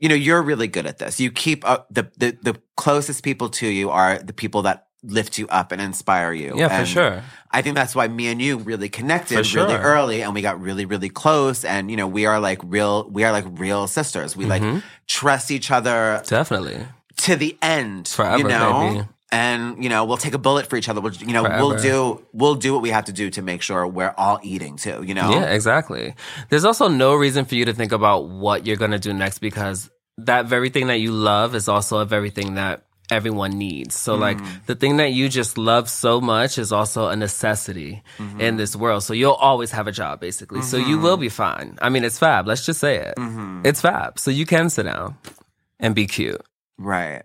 you 0.00 0.08
know, 0.08 0.14
you're 0.14 0.42
really 0.42 0.66
good 0.66 0.86
at 0.86 0.98
this. 0.98 1.20
You 1.20 1.30
keep 1.30 1.68
up 1.68 1.86
the 1.90 2.10
the 2.16 2.36
the 2.42 2.60
closest 2.76 3.22
people 3.22 3.50
to 3.50 3.68
you 3.68 3.90
are 3.90 4.18
the 4.18 4.32
people 4.32 4.62
that 4.62 4.88
lift 5.02 5.38
you 5.38 5.48
up 5.48 5.72
and 5.72 5.80
inspire 5.80 6.32
you. 6.32 6.54
Yeah, 6.56 6.80
for 6.80 6.86
sure. 6.86 7.22
I 7.50 7.62
think 7.62 7.74
that's 7.74 7.94
why 7.94 8.06
me 8.08 8.28
and 8.28 8.40
you 8.40 8.58
really 8.58 8.88
connected 8.88 9.44
sure. 9.46 9.66
really 9.66 9.76
early 9.78 10.22
and 10.22 10.34
we 10.34 10.42
got 10.42 10.60
really, 10.60 10.84
really 10.84 11.08
close. 11.08 11.64
And, 11.64 11.90
you 11.90 11.96
know, 11.96 12.06
we 12.06 12.26
are 12.26 12.38
like 12.38 12.60
real, 12.62 13.08
we 13.10 13.24
are 13.24 13.32
like 13.32 13.46
real 13.48 13.86
sisters. 13.86 14.36
We 14.36 14.44
Mm-hmm. 14.44 14.74
like 14.74 14.82
trust 15.06 15.50
each 15.50 15.70
other 15.70 16.22
Definitely. 16.26 16.86
to 17.18 17.36
the 17.36 17.56
end, 17.62 18.08
Forever, 18.08 18.38
you 18.38 18.44
know? 18.48 18.90
baby. 18.94 19.08
And, 19.32 19.82
you 19.82 19.88
know, 19.88 20.04
we'll 20.04 20.16
take 20.16 20.34
a 20.34 20.38
bullet 20.38 20.66
for 20.66 20.76
each 20.76 20.88
other. 20.88 21.00
We'll, 21.00 21.14
you 21.14 21.32
know, 21.32 21.44
we'll 21.44 21.78
do, 21.78 22.20
we'll 22.32 22.56
do 22.56 22.72
what 22.72 22.82
we 22.82 22.90
have 22.90 23.04
to 23.04 23.12
do 23.12 23.30
to 23.30 23.42
make 23.42 23.62
sure 23.62 23.86
we're 23.86 24.12
all 24.18 24.40
eating 24.42 24.76
too, 24.76 25.04
you 25.04 25.14
know? 25.14 25.30
Yeah, 25.30 25.52
exactly. 25.52 26.14
There's 26.48 26.64
also 26.64 26.88
no 26.88 27.14
reason 27.14 27.44
for 27.44 27.54
you 27.54 27.64
to 27.66 27.72
think 27.72 27.92
about 27.92 28.28
what 28.28 28.66
you're 28.66 28.76
going 28.76 28.90
to 28.90 28.98
do 28.98 29.12
next 29.12 29.38
because 29.38 29.88
that 30.18 30.46
very 30.46 30.68
thing 30.68 30.88
that 30.88 30.98
you 30.98 31.12
love 31.12 31.54
is 31.54 31.68
also 31.68 31.98
a 32.00 32.04
very 32.04 32.30
thing 32.30 32.54
that 32.54 32.82
everyone 33.10 33.58
needs. 33.58 33.94
So 33.94 34.16
mm. 34.16 34.20
like 34.20 34.38
the 34.66 34.74
thing 34.74 34.98
that 34.98 35.12
you 35.12 35.28
just 35.28 35.58
love 35.58 35.88
so 35.88 36.20
much 36.20 36.58
is 36.58 36.72
also 36.72 37.08
a 37.08 37.16
necessity 37.16 38.02
mm-hmm. 38.18 38.40
in 38.40 38.56
this 38.56 38.76
world. 38.76 39.02
So 39.02 39.14
you'll 39.14 39.32
always 39.32 39.70
have 39.72 39.86
a 39.86 39.92
job 39.92 40.20
basically. 40.20 40.62
So 40.62 40.76
you 40.76 40.98
will 40.98 41.14
mm-hmm. 41.14 41.22
be 41.22 41.28
fine. 41.28 41.78
I 41.82 41.88
mean, 41.88 42.04
it's 42.04 42.18
fab. 42.18 42.46
Let's 42.46 42.64
just 42.64 42.80
say 42.80 42.96
it. 42.96 43.14
Mm-hmm. 43.16 43.62
It's 43.64 43.80
fab. 43.80 44.18
So 44.18 44.30
you 44.30 44.46
can 44.46 44.70
sit 44.70 44.84
down 44.84 45.16
and 45.78 45.94
be 45.94 46.06
cute. 46.06 46.40
Right. 46.78 47.22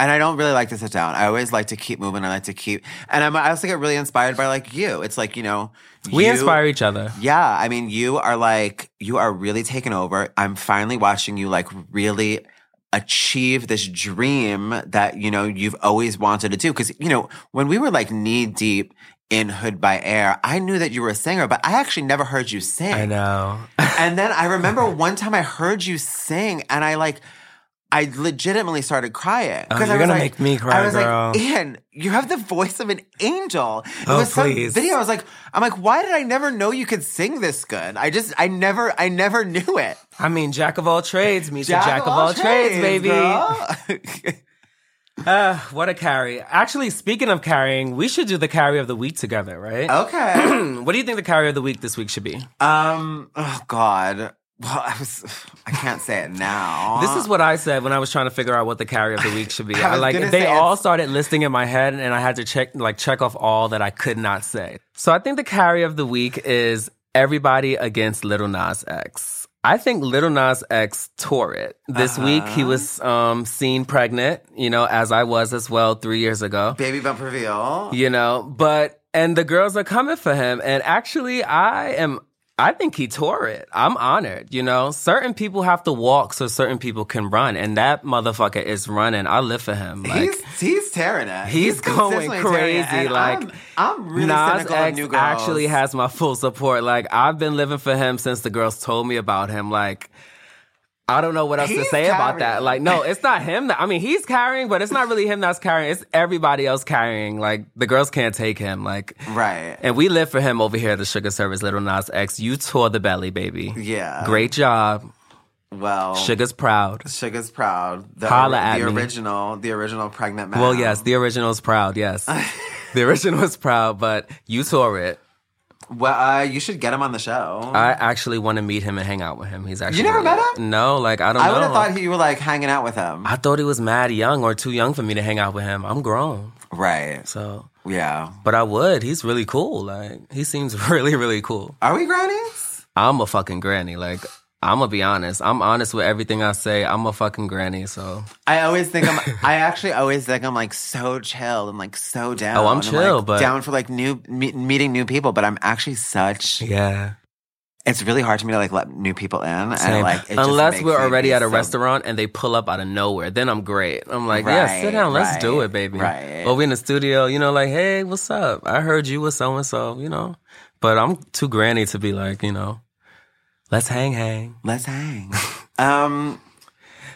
And 0.00 0.12
I 0.12 0.18
don't 0.18 0.36
really 0.36 0.52
like 0.52 0.68
to 0.68 0.78
sit 0.78 0.92
down. 0.92 1.16
I 1.16 1.26
always 1.26 1.52
like 1.52 1.66
to 1.68 1.76
keep 1.76 1.98
moving. 1.98 2.24
I 2.24 2.28
like 2.28 2.44
to 2.44 2.54
keep, 2.54 2.84
and 3.08 3.24
I'm, 3.24 3.34
I 3.34 3.50
also 3.50 3.66
get 3.66 3.80
really 3.80 3.96
inspired 3.96 4.36
by 4.36 4.46
like 4.46 4.72
you. 4.72 5.02
It's 5.02 5.18
like, 5.18 5.36
you 5.36 5.42
know, 5.42 5.72
We 6.12 6.24
you- 6.24 6.30
inspire 6.30 6.66
each 6.66 6.82
other. 6.82 7.12
Yeah, 7.20 7.44
I 7.58 7.68
mean, 7.68 7.90
you 7.90 8.18
are 8.18 8.36
like, 8.36 8.92
you 9.00 9.16
are 9.16 9.32
really 9.32 9.64
taking 9.64 9.92
over. 9.92 10.32
I'm 10.36 10.54
finally 10.54 10.96
watching 10.96 11.36
you 11.36 11.48
like 11.48 11.66
really 11.90 12.46
achieve 12.92 13.66
this 13.66 13.86
dream 13.86 14.82
that, 14.86 15.16
you 15.16 15.30
know, 15.30 15.44
you've 15.44 15.76
always 15.82 16.18
wanted 16.18 16.52
to 16.52 16.56
do. 16.56 16.72
Cause, 16.72 16.92
you 16.98 17.08
know, 17.08 17.28
when 17.52 17.68
we 17.68 17.78
were 17.78 17.90
like 17.90 18.10
knee 18.10 18.46
deep 18.46 18.94
in 19.30 19.48
Hood 19.50 19.80
by 19.80 20.00
Air, 20.00 20.40
I 20.42 20.58
knew 20.58 20.78
that 20.78 20.90
you 20.90 21.02
were 21.02 21.10
a 21.10 21.14
singer, 21.14 21.46
but 21.46 21.60
I 21.64 21.72
actually 21.74 22.06
never 22.06 22.24
heard 22.24 22.50
you 22.50 22.60
sing. 22.60 22.94
I 22.94 23.06
know. 23.06 23.58
And 23.98 24.16
then 24.16 24.30
I 24.30 24.44
remember 24.44 24.88
one 24.88 25.16
time 25.16 25.34
I 25.34 25.42
heard 25.42 25.84
you 25.84 25.98
sing 25.98 26.62
and 26.70 26.84
I 26.84 26.94
like, 26.94 27.20
I 27.90 28.10
legitimately 28.14 28.82
started 28.82 29.14
crying. 29.14 29.64
Oh, 29.70 29.76
'Cause 29.76 29.88
you're 29.88 29.96
I 29.96 29.98
was 29.98 30.06
gonna 30.08 30.12
like- 30.12 30.22
make 30.22 30.40
me 30.40 30.58
cry, 30.58 30.78
I 30.80 30.84
was 30.84 30.92
girl. 30.94 31.28
like, 31.28 31.40
Ian, 31.40 31.78
you 31.90 32.10
have 32.10 32.28
the 32.28 32.36
voice 32.36 32.80
of 32.80 32.90
an 32.90 33.00
angel. 33.20 33.82
It 34.02 34.08
Oh, 34.08 34.18
was 34.18 34.32
some 34.32 34.44
please. 34.52 34.74
video. 34.74 34.96
I 34.96 34.98
was 34.98 35.08
like, 35.08 35.24
I'm 35.54 35.62
like, 35.62 35.78
why 35.78 36.02
did 36.02 36.12
I 36.12 36.22
never 36.22 36.50
know 36.50 36.70
you 36.70 36.84
could 36.84 37.02
sing 37.02 37.40
this 37.40 37.64
good? 37.64 37.96
I 37.96 38.10
just, 38.10 38.34
I 38.36 38.48
never, 38.48 38.92
I 39.00 39.08
never 39.08 39.42
knew 39.44 39.78
it. 39.78 39.96
I 40.18 40.28
mean, 40.28 40.52
jack 40.52 40.76
of 40.76 40.86
all 40.86 41.00
trades 41.00 41.50
meets 41.50 41.68
a 41.70 41.72
jack 41.72 42.02
of 42.02 42.08
all 42.08 42.34
trades, 42.34 42.76
baby. 42.80 43.08
girl. 43.08 43.76
Uh, 45.26 45.58
what 45.72 45.88
a 45.88 45.94
carry. 45.94 46.40
Actually, 46.40 46.90
speaking 46.90 47.28
of 47.28 47.42
carrying, 47.42 47.96
we 47.96 48.06
should 48.06 48.28
do 48.28 48.36
the 48.38 48.46
carry 48.46 48.78
of 48.78 48.86
the 48.86 48.94
week 48.94 49.16
together, 49.16 49.58
right? 49.58 49.90
okay. 49.90 50.74
What 50.84 50.92
do 50.92 50.98
you 50.98 51.02
think 51.04 51.16
the 51.16 51.24
carry 51.24 51.48
of 51.48 51.56
the 51.56 51.60
week 51.62 51.80
this 51.80 51.96
week 51.96 52.08
should 52.08 52.22
be? 52.22 52.36
Um. 52.60 53.28
Oh 53.34 53.60
God. 53.66 54.34
Well, 54.60 54.82
I 54.84 54.96
was. 54.98 55.24
I 55.66 55.70
can't 55.70 56.00
say 56.00 56.24
it 56.24 56.30
now. 56.32 57.00
This 57.00 57.14
is 57.22 57.28
what 57.28 57.40
I 57.40 57.56
said 57.56 57.84
when 57.84 57.92
I 57.92 58.00
was 58.00 58.10
trying 58.10 58.26
to 58.26 58.30
figure 58.30 58.54
out 58.54 58.66
what 58.66 58.78
the 58.78 58.86
carry 58.86 59.14
of 59.14 59.22
the 59.22 59.30
week 59.30 59.50
should 59.50 59.68
be. 59.68 59.74
I 59.82 59.92
I 59.92 59.96
like 59.96 60.16
they 60.32 60.46
all 60.46 60.72
it's- 60.72 60.80
started 60.80 61.10
listing 61.10 61.42
in 61.42 61.52
my 61.52 61.64
head, 61.64 61.94
and 61.94 62.12
I 62.12 62.20
had 62.20 62.36
to 62.36 62.44
check 62.44 62.74
like 62.74 62.98
check 62.98 63.22
off 63.22 63.36
all 63.38 63.68
that 63.68 63.82
I 63.82 63.90
could 63.90 64.18
not 64.18 64.44
say. 64.44 64.78
So 64.94 65.12
I 65.12 65.20
think 65.20 65.36
the 65.36 65.44
carry 65.44 65.84
of 65.84 65.96
the 65.96 66.04
week 66.04 66.38
is 66.44 66.90
everybody 67.14 67.76
against 67.76 68.24
Lil 68.24 68.48
Nas 68.48 68.84
X. 68.86 69.46
I 69.62 69.76
think 69.76 70.02
Lil 70.02 70.30
Nas 70.30 70.64
X 70.70 71.10
tore 71.16 71.54
it. 71.54 71.76
This 71.88 72.18
week 72.18 72.46
he 72.48 72.64
was 72.64 73.00
um, 73.00 73.44
seen 73.44 73.84
pregnant, 73.84 74.40
you 74.56 74.70
know, 74.70 74.84
as 74.86 75.12
I 75.12 75.24
was 75.24 75.52
as 75.52 75.68
well 75.68 75.94
three 75.94 76.20
years 76.20 76.42
ago. 76.42 76.74
Baby 76.78 77.00
bump 77.00 77.20
reveal. 77.20 77.90
You 77.92 78.08
know, 78.10 78.42
but 78.42 79.02
and 79.12 79.36
the 79.36 79.44
girls 79.44 79.76
are 79.76 79.84
coming 79.84 80.16
for 80.16 80.34
him. 80.34 80.60
And 80.64 80.82
actually 80.84 81.42
I 81.42 81.90
am 81.94 82.20
I 82.60 82.72
think 82.72 82.96
he 82.96 83.06
tore 83.06 83.46
it. 83.46 83.68
I'm 83.72 83.96
honored, 83.96 84.52
you 84.52 84.64
know. 84.64 84.90
Certain 84.90 85.32
people 85.32 85.62
have 85.62 85.84
to 85.84 85.92
walk 85.92 86.32
so 86.32 86.48
certain 86.48 86.78
people 86.78 87.04
can 87.04 87.30
run, 87.30 87.56
and 87.56 87.76
that 87.76 88.02
motherfucker 88.02 88.60
is 88.62 88.88
running. 88.88 89.28
I 89.28 89.38
live 89.40 89.62
for 89.62 89.76
him. 89.76 90.02
Like, 90.02 90.22
he's 90.22 90.60
he's 90.60 90.90
tearing 90.90 91.28
it. 91.28 91.46
He's, 91.46 91.80
going 91.80 92.10
consistently 92.10 92.42
tearing 92.42 92.76
it, 92.78 92.86
crazy. 92.88 93.08
Like 93.08 93.42
I'm, 93.42 93.52
I'm 93.76 94.08
really 94.12 94.26
Nas 94.26 94.66
X 94.68 95.14
actually 95.14 95.68
has 95.68 95.94
my 95.94 96.08
full 96.08 96.34
support. 96.34 96.82
Like 96.82 97.06
I've 97.12 97.38
been 97.38 97.56
living 97.56 97.78
for 97.78 97.96
him 97.96 98.18
since 98.18 98.40
the 98.40 98.50
girls 98.50 98.80
told 98.80 99.06
me 99.06 99.16
about 99.16 99.50
him. 99.50 99.70
Like 99.70 100.10
I 101.08 101.22
don't 101.22 101.32
know 101.32 101.46
what 101.46 101.58
else 101.58 101.70
to 101.70 101.76
He's 101.76 101.90
say 101.90 102.06
about 102.06 102.40
that. 102.40 102.62
Like 102.62 102.82
no, 102.82 103.02
it's 103.02 103.22
not 103.22 103.42
him. 103.42 103.68
That, 103.68 103.80
I 103.80 103.86
mean, 103.86 104.02
he's 104.02 104.26
carrying, 104.26 104.68
but 104.68 104.82
it's 104.82 104.92
not 104.92 105.08
really 105.08 105.26
him 105.26 105.40
that's 105.40 105.58
carrying. 105.58 105.92
It's 105.92 106.04
everybody 106.12 106.66
else 106.66 106.84
carrying. 106.84 107.40
Like 107.40 107.64
the 107.76 107.86
girls 107.86 108.10
can't 108.10 108.34
take 108.34 108.58
him. 108.58 108.84
Like 108.84 109.16
right. 109.30 109.78
and 109.80 109.96
we 109.96 110.10
live 110.10 110.28
for 110.30 110.40
him 110.40 110.60
over 110.60 110.76
here 110.76 110.90
at 110.90 110.98
the 110.98 111.04
Shugga 111.04 111.32
Service, 111.32 111.62
Lil 111.62 111.80
Nas 111.80 112.10
X. 112.12 112.38
You 112.38 112.56
tore 112.58 112.90
the 112.90 113.00
belly, 113.00 113.30
baby. 113.30 113.72
Yeah. 113.76 114.24
Great 114.26 114.52
job. 114.52 115.10
Well, 115.72 116.14
Sugar's 116.14 116.52
proud. 116.52 117.08
Sugar's 117.08 117.50
proud. 117.50 118.06
The, 118.16 118.28
Holla 118.28 118.58
at 118.58 118.78
the 118.78 118.90
me. 118.90 119.00
original, 119.00 119.56
the 119.56 119.72
original 119.72 120.08
pregnant 120.08 120.50
man. 120.50 120.60
Well, 120.60 120.74
yes, 120.74 121.02
the 121.02 121.14
original's 121.14 121.60
proud. 121.60 121.96
Yes, 121.96 122.24
the 122.94 123.02
original's 123.02 123.56
proud, 123.56 123.98
but 123.98 124.30
you 124.46 124.64
tore 124.64 124.98
it. 124.98 125.20
Well, 125.90 126.12
uh, 126.14 126.42
you 126.42 126.60
should 126.60 126.80
get 126.80 126.92
him 126.92 127.02
on 127.02 127.12
the 127.12 127.18
show. 127.18 127.60
I 127.74 127.92
actually 127.92 128.38
want 128.38 128.56
to 128.56 128.62
meet 128.62 128.82
him 128.82 128.98
and 128.98 129.06
hang 129.06 129.22
out 129.22 129.38
with 129.38 129.48
him. 129.48 129.66
He's 129.66 129.80
actually 129.80 129.98
you 129.98 130.04
never 130.04 130.22
met 130.22 130.38
him? 130.38 130.70
No, 130.70 130.98
like 130.98 131.20
I 131.20 131.32
don't 131.32 131.40
I 131.42 131.52
would 131.52 131.62
have 131.62 131.72
thought 131.72 131.98
you 132.00 132.10
were 132.10 132.16
like 132.16 132.38
hanging 132.38 132.68
out 132.68 132.84
with 132.84 132.94
him. 132.94 133.26
I 133.26 133.36
thought 133.36 133.58
he 133.58 133.64
was 133.64 133.80
mad 133.80 134.10
young 134.12 134.44
or 134.44 134.54
too 134.54 134.70
young 134.72 134.92
for 134.94 135.02
me 135.02 135.14
to 135.14 135.22
hang 135.22 135.38
out 135.38 135.54
with 135.54 135.64
him. 135.64 135.84
I'm 135.86 136.02
grown, 136.02 136.52
right. 136.72 137.26
so 137.26 137.68
Yeah. 137.86 138.32
but 138.44 138.54
I 138.54 138.62
would. 138.62 139.02
He's 139.02 139.24
really 139.24 139.44
cool. 139.46 139.84
Like 139.84 140.30
he 140.32 140.44
seems 140.44 140.76
really 140.90 141.16
really 141.16 141.40
cool. 141.42 141.74
Are 141.80 141.94
we 141.96 142.04
grannies? 142.06 142.86
I'm 142.94 143.20
a 143.20 143.26
fucking 143.26 143.60
granny. 143.60 143.96
Like 143.96 144.20
I'm 144.60 144.78
gonna 144.80 144.88
be 144.88 145.02
honest. 145.04 145.40
I'm 145.40 145.62
honest 145.62 145.94
with 145.94 146.04
everything 146.04 146.42
I 146.42 146.52
say. 146.52 146.84
I'm 146.84 147.06
a 147.06 147.12
fucking 147.12 147.46
granny. 147.46 147.86
So 147.86 148.24
I 148.46 148.62
always 148.62 148.88
think 148.88 149.06
I'm. 149.08 149.18
I 149.42 149.54
actually 149.54 149.92
always 149.92 150.26
think 150.26 150.44
I'm 150.44 150.54
like 150.54 150.74
so 150.74 151.20
chill 151.20 151.68
and 151.68 151.78
like 151.78 151.96
so 151.96 152.34
down. 152.34 152.56
Oh, 152.56 152.66
I'm 152.66 152.80
chill, 152.80 153.16
like, 153.18 153.26
but- 153.26 153.38
down 153.40 153.62
for 153.62 153.70
like 153.70 153.88
new 153.88 154.20
me- 154.28 154.52
meeting 154.52 154.92
new 154.92 155.04
people. 155.04 155.32
But 155.32 155.44
I'm 155.44 155.58
actually 155.62 155.94
such. 155.96 156.60
yeah. 156.62 157.14
It's 157.86 158.02
really 158.02 158.20
hard 158.20 158.38
for 158.40 158.46
me 158.46 158.52
to 158.52 158.58
like 158.58 158.72
let 158.72 158.90
new 158.90 159.14
people 159.14 159.40
in, 159.40 159.76
Same. 159.78 159.92
and 159.92 160.02
like 160.02 160.22
it 160.28 160.34
just 160.34 160.48
unless 160.50 160.82
we're 160.82 161.00
already 161.00 161.32
at 161.32 161.40
a 161.40 161.46
so- 161.46 161.50
restaurant 161.52 162.04
and 162.04 162.18
they 162.18 162.26
pull 162.26 162.54
up 162.54 162.68
out 162.68 162.80
of 162.80 162.86
nowhere, 162.88 163.30
then 163.30 163.48
I'm 163.48 163.62
great. 163.62 164.02
I'm 164.08 164.26
like, 164.26 164.44
yeah, 164.44 164.82
sit 164.82 164.90
down, 164.90 165.14
let's 165.14 165.38
do 165.38 165.60
it, 165.60 165.72
baby. 165.72 165.96
right. 165.98 166.44
Or 166.46 166.54
we 166.54 166.64
in 166.64 166.70
the 166.70 166.76
studio, 166.76 167.24
you 167.24 167.38
know, 167.38 167.50
like, 167.50 167.68
hey, 167.70 168.04
what's 168.04 168.28
up? 168.30 168.66
I 168.66 168.82
heard 168.82 169.06
you 169.06 169.22
with 169.22 169.32
so 169.34 169.56
and 169.56 169.64
so, 169.64 169.98
you 170.00 170.10
know. 170.10 170.34
But 170.80 170.98
I'm 170.98 171.16
too 171.32 171.48
granny 171.48 171.86
to 171.86 171.98
be 171.98 172.12
like, 172.12 172.42
you 172.42 172.52
know, 172.52 172.80
let's 173.70 173.88
hang, 173.88 174.12
hang. 174.12 174.56
Let's 174.64 174.84
hang. 174.84 175.32
um, 175.78 176.40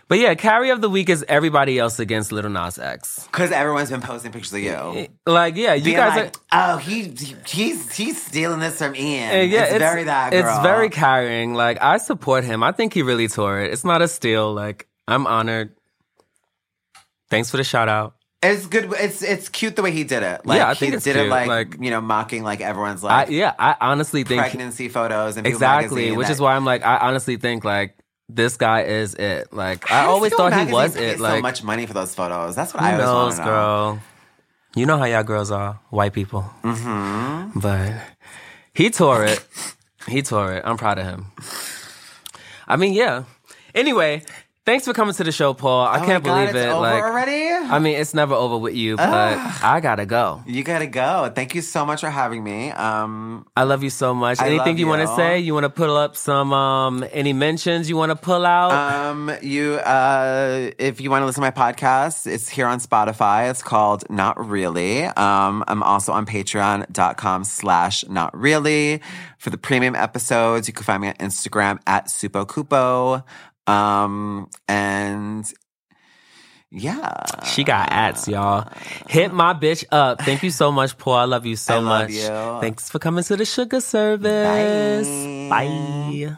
But 0.08 0.18
yeah, 0.18 0.34
carry 0.34 0.70
of 0.70 0.80
the 0.82 0.90
week 0.90 1.08
is 1.08 1.24
everybody 1.28 1.78
else 1.78 1.98
against 1.98 2.32
Lil 2.32 2.48
Nas 2.50 2.78
X. 2.78 3.26
because 3.32 3.50
everyone's 3.50 3.90
been 3.90 4.02
posting 4.02 4.30
pictures 4.32 4.52
of 4.52 4.60
you. 4.60 5.08
Like, 5.26 5.56
yeah, 5.56 5.72
you 5.74 5.84
Being 5.84 5.96
guys 5.96 6.16
like, 6.16 6.36
are. 6.52 6.74
oh, 6.74 6.76
he, 6.78 7.04
he 7.04 7.36
he's 7.46 7.96
he's 7.96 8.22
stealing 8.22 8.60
this 8.60 8.76
from 8.78 8.94
Ian. 8.94 9.30
Uh, 9.30 9.42
Yeah, 9.42 9.64
it's, 9.64 9.78
very 9.78 10.04
that. 10.04 10.32
Girl. 10.32 10.40
It's 10.40 10.58
very 10.62 10.90
carrying. 10.90 11.54
Like 11.54 11.78
I 11.80 11.96
support 11.98 12.44
him. 12.44 12.62
I 12.62 12.72
think 12.72 12.92
he 12.92 13.02
really 13.02 13.28
tore 13.28 13.60
it. 13.60 13.72
It's 13.72 13.84
not 13.84 14.02
a 14.02 14.08
steal. 14.08 14.52
Like 14.52 14.86
I'm 15.08 15.26
honored. 15.26 15.74
Thanks 17.30 17.50
for 17.50 17.56
the 17.56 17.64
shout 17.64 17.88
out. 17.88 18.14
It's 18.42 18.66
good. 18.66 18.92
It's 18.98 19.22
it's 19.22 19.48
cute 19.48 19.76
the 19.76 19.82
way 19.82 19.92
he 19.92 20.02
did 20.04 20.22
it. 20.22 20.44
Like, 20.44 20.58
Yeah, 20.58 20.68
I 20.68 20.74
think 20.74 20.90
he 20.92 20.96
it's 20.96 21.04
did 21.04 21.14
it 21.16 21.20
cute, 21.20 21.30
like, 21.30 21.46
like- 21.48 21.76
you 21.80 21.90
know 21.90 22.00
mocking 22.00 22.42
like 22.42 22.60
everyone's 22.60 23.04
I, 23.04 23.26
yeah, 23.26 23.54
I 23.58 23.76
honestly 23.80 24.24
think 24.24 24.40
pregnancy 24.40 24.88
photos 24.88 25.36
and 25.36 25.46
exactly, 25.46 26.10
which 26.12 26.26
that- 26.26 26.32
is 26.32 26.40
why 26.40 26.54
I'm 26.56 26.64
like, 26.64 26.84
I 26.84 26.96
honestly 26.98 27.36
think 27.36 27.64
like 27.64 27.96
this 28.28 28.56
guy 28.56 28.82
is 28.82 29.14
it. 29.14 29.52
Like 29.52 29.90
I 29.92 30.06
always 30.06 30.32
thought 30.34 30.52
he 30.54 30.72
was 30.72 30.96
it. 30.96 31.18
so 31.18 31.40
much 31.40 31.62
money 31.62 31.86
for 31.86 31.92
those 31.92 32.14
photos. 32.14 32.56
That's 32.56 32.74
what 32.74 32.82
I 32.82 32.94
always 32.94 33.06
want 33.06 33.28
knows, 33.28 33.38
know. 33.38 33.44
girl. 33.44 34.00
You 34.74 34.86
know 34.86 34.96
how 34.98 35.04
y'all 35.04 35.22
girls 35.22 35.50
are, 35.50 35.78
white 35.90 36.12
people. 36.14 36.50
Mm-hmm. 36.64 37.60
But 37.60 37.92
he 38.74 38.90
tore 38.90 39.24
it. 39.24 39.46
he 40.08 40.22
tore 40.22 40.54
it. 40.54 40.62
I'm 40.64 40.78
proud 40.78 40.98
of 40.98 41.04
him. 41.04 41.26
I 42.66 42.76
mean, 42.76 42.94
yeah. 42.94 43.24
Anyway, 43.74 44.22
thanks 44.64 44.84
for 44.84 44.92
coming 44.92 45.14
to 45.14 45.24
the 45.24 45.32
show, 45.32 45.54
Paul. 45.54 45.86
I 45.86 46.00
Oh 46.02 46.06
can't 46.06 46.22
God, 46.24 46.34
believe 46.34 46.48
it's 46.50 46.58
it. 46.64 46.68
over 46.68 46.80
like 46.80 47.02
already. 47.02 47.48
I 47.50 47.78
mean, 47.78 47.96
it's 47.98 48.14
never 48.14 48.34
over 48.34 48.56
with 48.58 48.74
you, 48.74 48.96
but 48.96 49.38
I 49.62 49.80
gotta 49.80 50.06
go. 50.06 50.42
you 50.46 50.62
gotta 50.64 50.86
go. 50.86 51.30
Thank 51.34 51.54
you 51.54 51.62
so 51.62 51.84
much 51.86 52.00
for 52.00 52.10
having 52.10 52.42
me. 52.44 52.70
Um, 52.70 53.46
I 53.56 53.62
love 53.64 53.82
you 53.82 53.90
so 53.90 54.14
much. 54.14 54.40
I 54.40 54.46
Anything 54.46 54.66
love 54.66 54.78
you, 54.78 54.86
want 54.86 55.02
to 55.02 55.14
say? 55.16 55.38
You 55.40 55.54
want 55.54 55.64
to 55.64 55.70
pull 55.70 55.96
up 55.96 56.16
some 56.16 56.52
um 56.52 57.04
any 57.12 57.32
mentions 57.32 57.88
you 57.88 57.96
want 57.96 58.10
to 58.10 58.16
pull 58.16 58.44
out? 58.46 58.72
um, 58.72 59.30
you, 59.42 59.74
uh, 59.74 60.70
if 60.78 61.00
you 61.00 61.10
want 61.10 61.22
to 61.22 61.26
listen 61.26 61.42
to 61.42 61.50
my 61.50 61.72
podcast, 61.72 62.26
it's 62.26 62.48
here 62.48 62.66
on 62.66 62.78
Spotify. 62.80 63.50
It's 63.50 63.62
called 63.62 64.04
Not 64.10 64.38
Really. 64.48 65.04
Um, 65.04 65.64
I'm 65.68 65.82
also 65.82 66.12
on 66.12 66.26
patreon.com 66.26 67.44
slash 67.44 68.04
not 68.08 68.36
really. 68.36 69.00
For 69.38 69.50
the 69.50 69.58
premium 69.58 69.96
episodes, 69.96 70.68
you 70.68 70.74
can 70.74 70.84
find 70.84 71.02
me 71.02 71.08
on 71.08 71.14
Instagram 71.14 71.80
at 71.86 72.06
Supo 72.06 72.46
Cupo. 72.46 73.24
Um, 73.66 74.48
and 74.68 75.52
yeah. 76.70 77.44
She 77.44 77.64
got 77.64 77.92
ads, 77.92 78.26
y'all. 78.28 78.66
Hit 79.08 79.32
my 79.32 79.52
bitch 79.52 79.84
up. 79.92 80.22
Thank 80.22 80.42
you 80.42 80.50
so 80.50 80.72
much, 80.72 80.96
Paul. 80.96 81.14
I 81.14 81.24
love 81.24 81.44
you 81.44 81.56
so 81.56 81.78
I 81.78 81.80
much. 81.80 82.10
you. 82.10 82.28
Thanks 82.60 82.88
for 82.88 82.98
coming 82.98 83.24
to 83.24 83.36
the 83.36 83.44
shugga 83.44 83.82
service. 83.82 85.08
Bye. 85.50 85.66
Bye. 85.66 86.36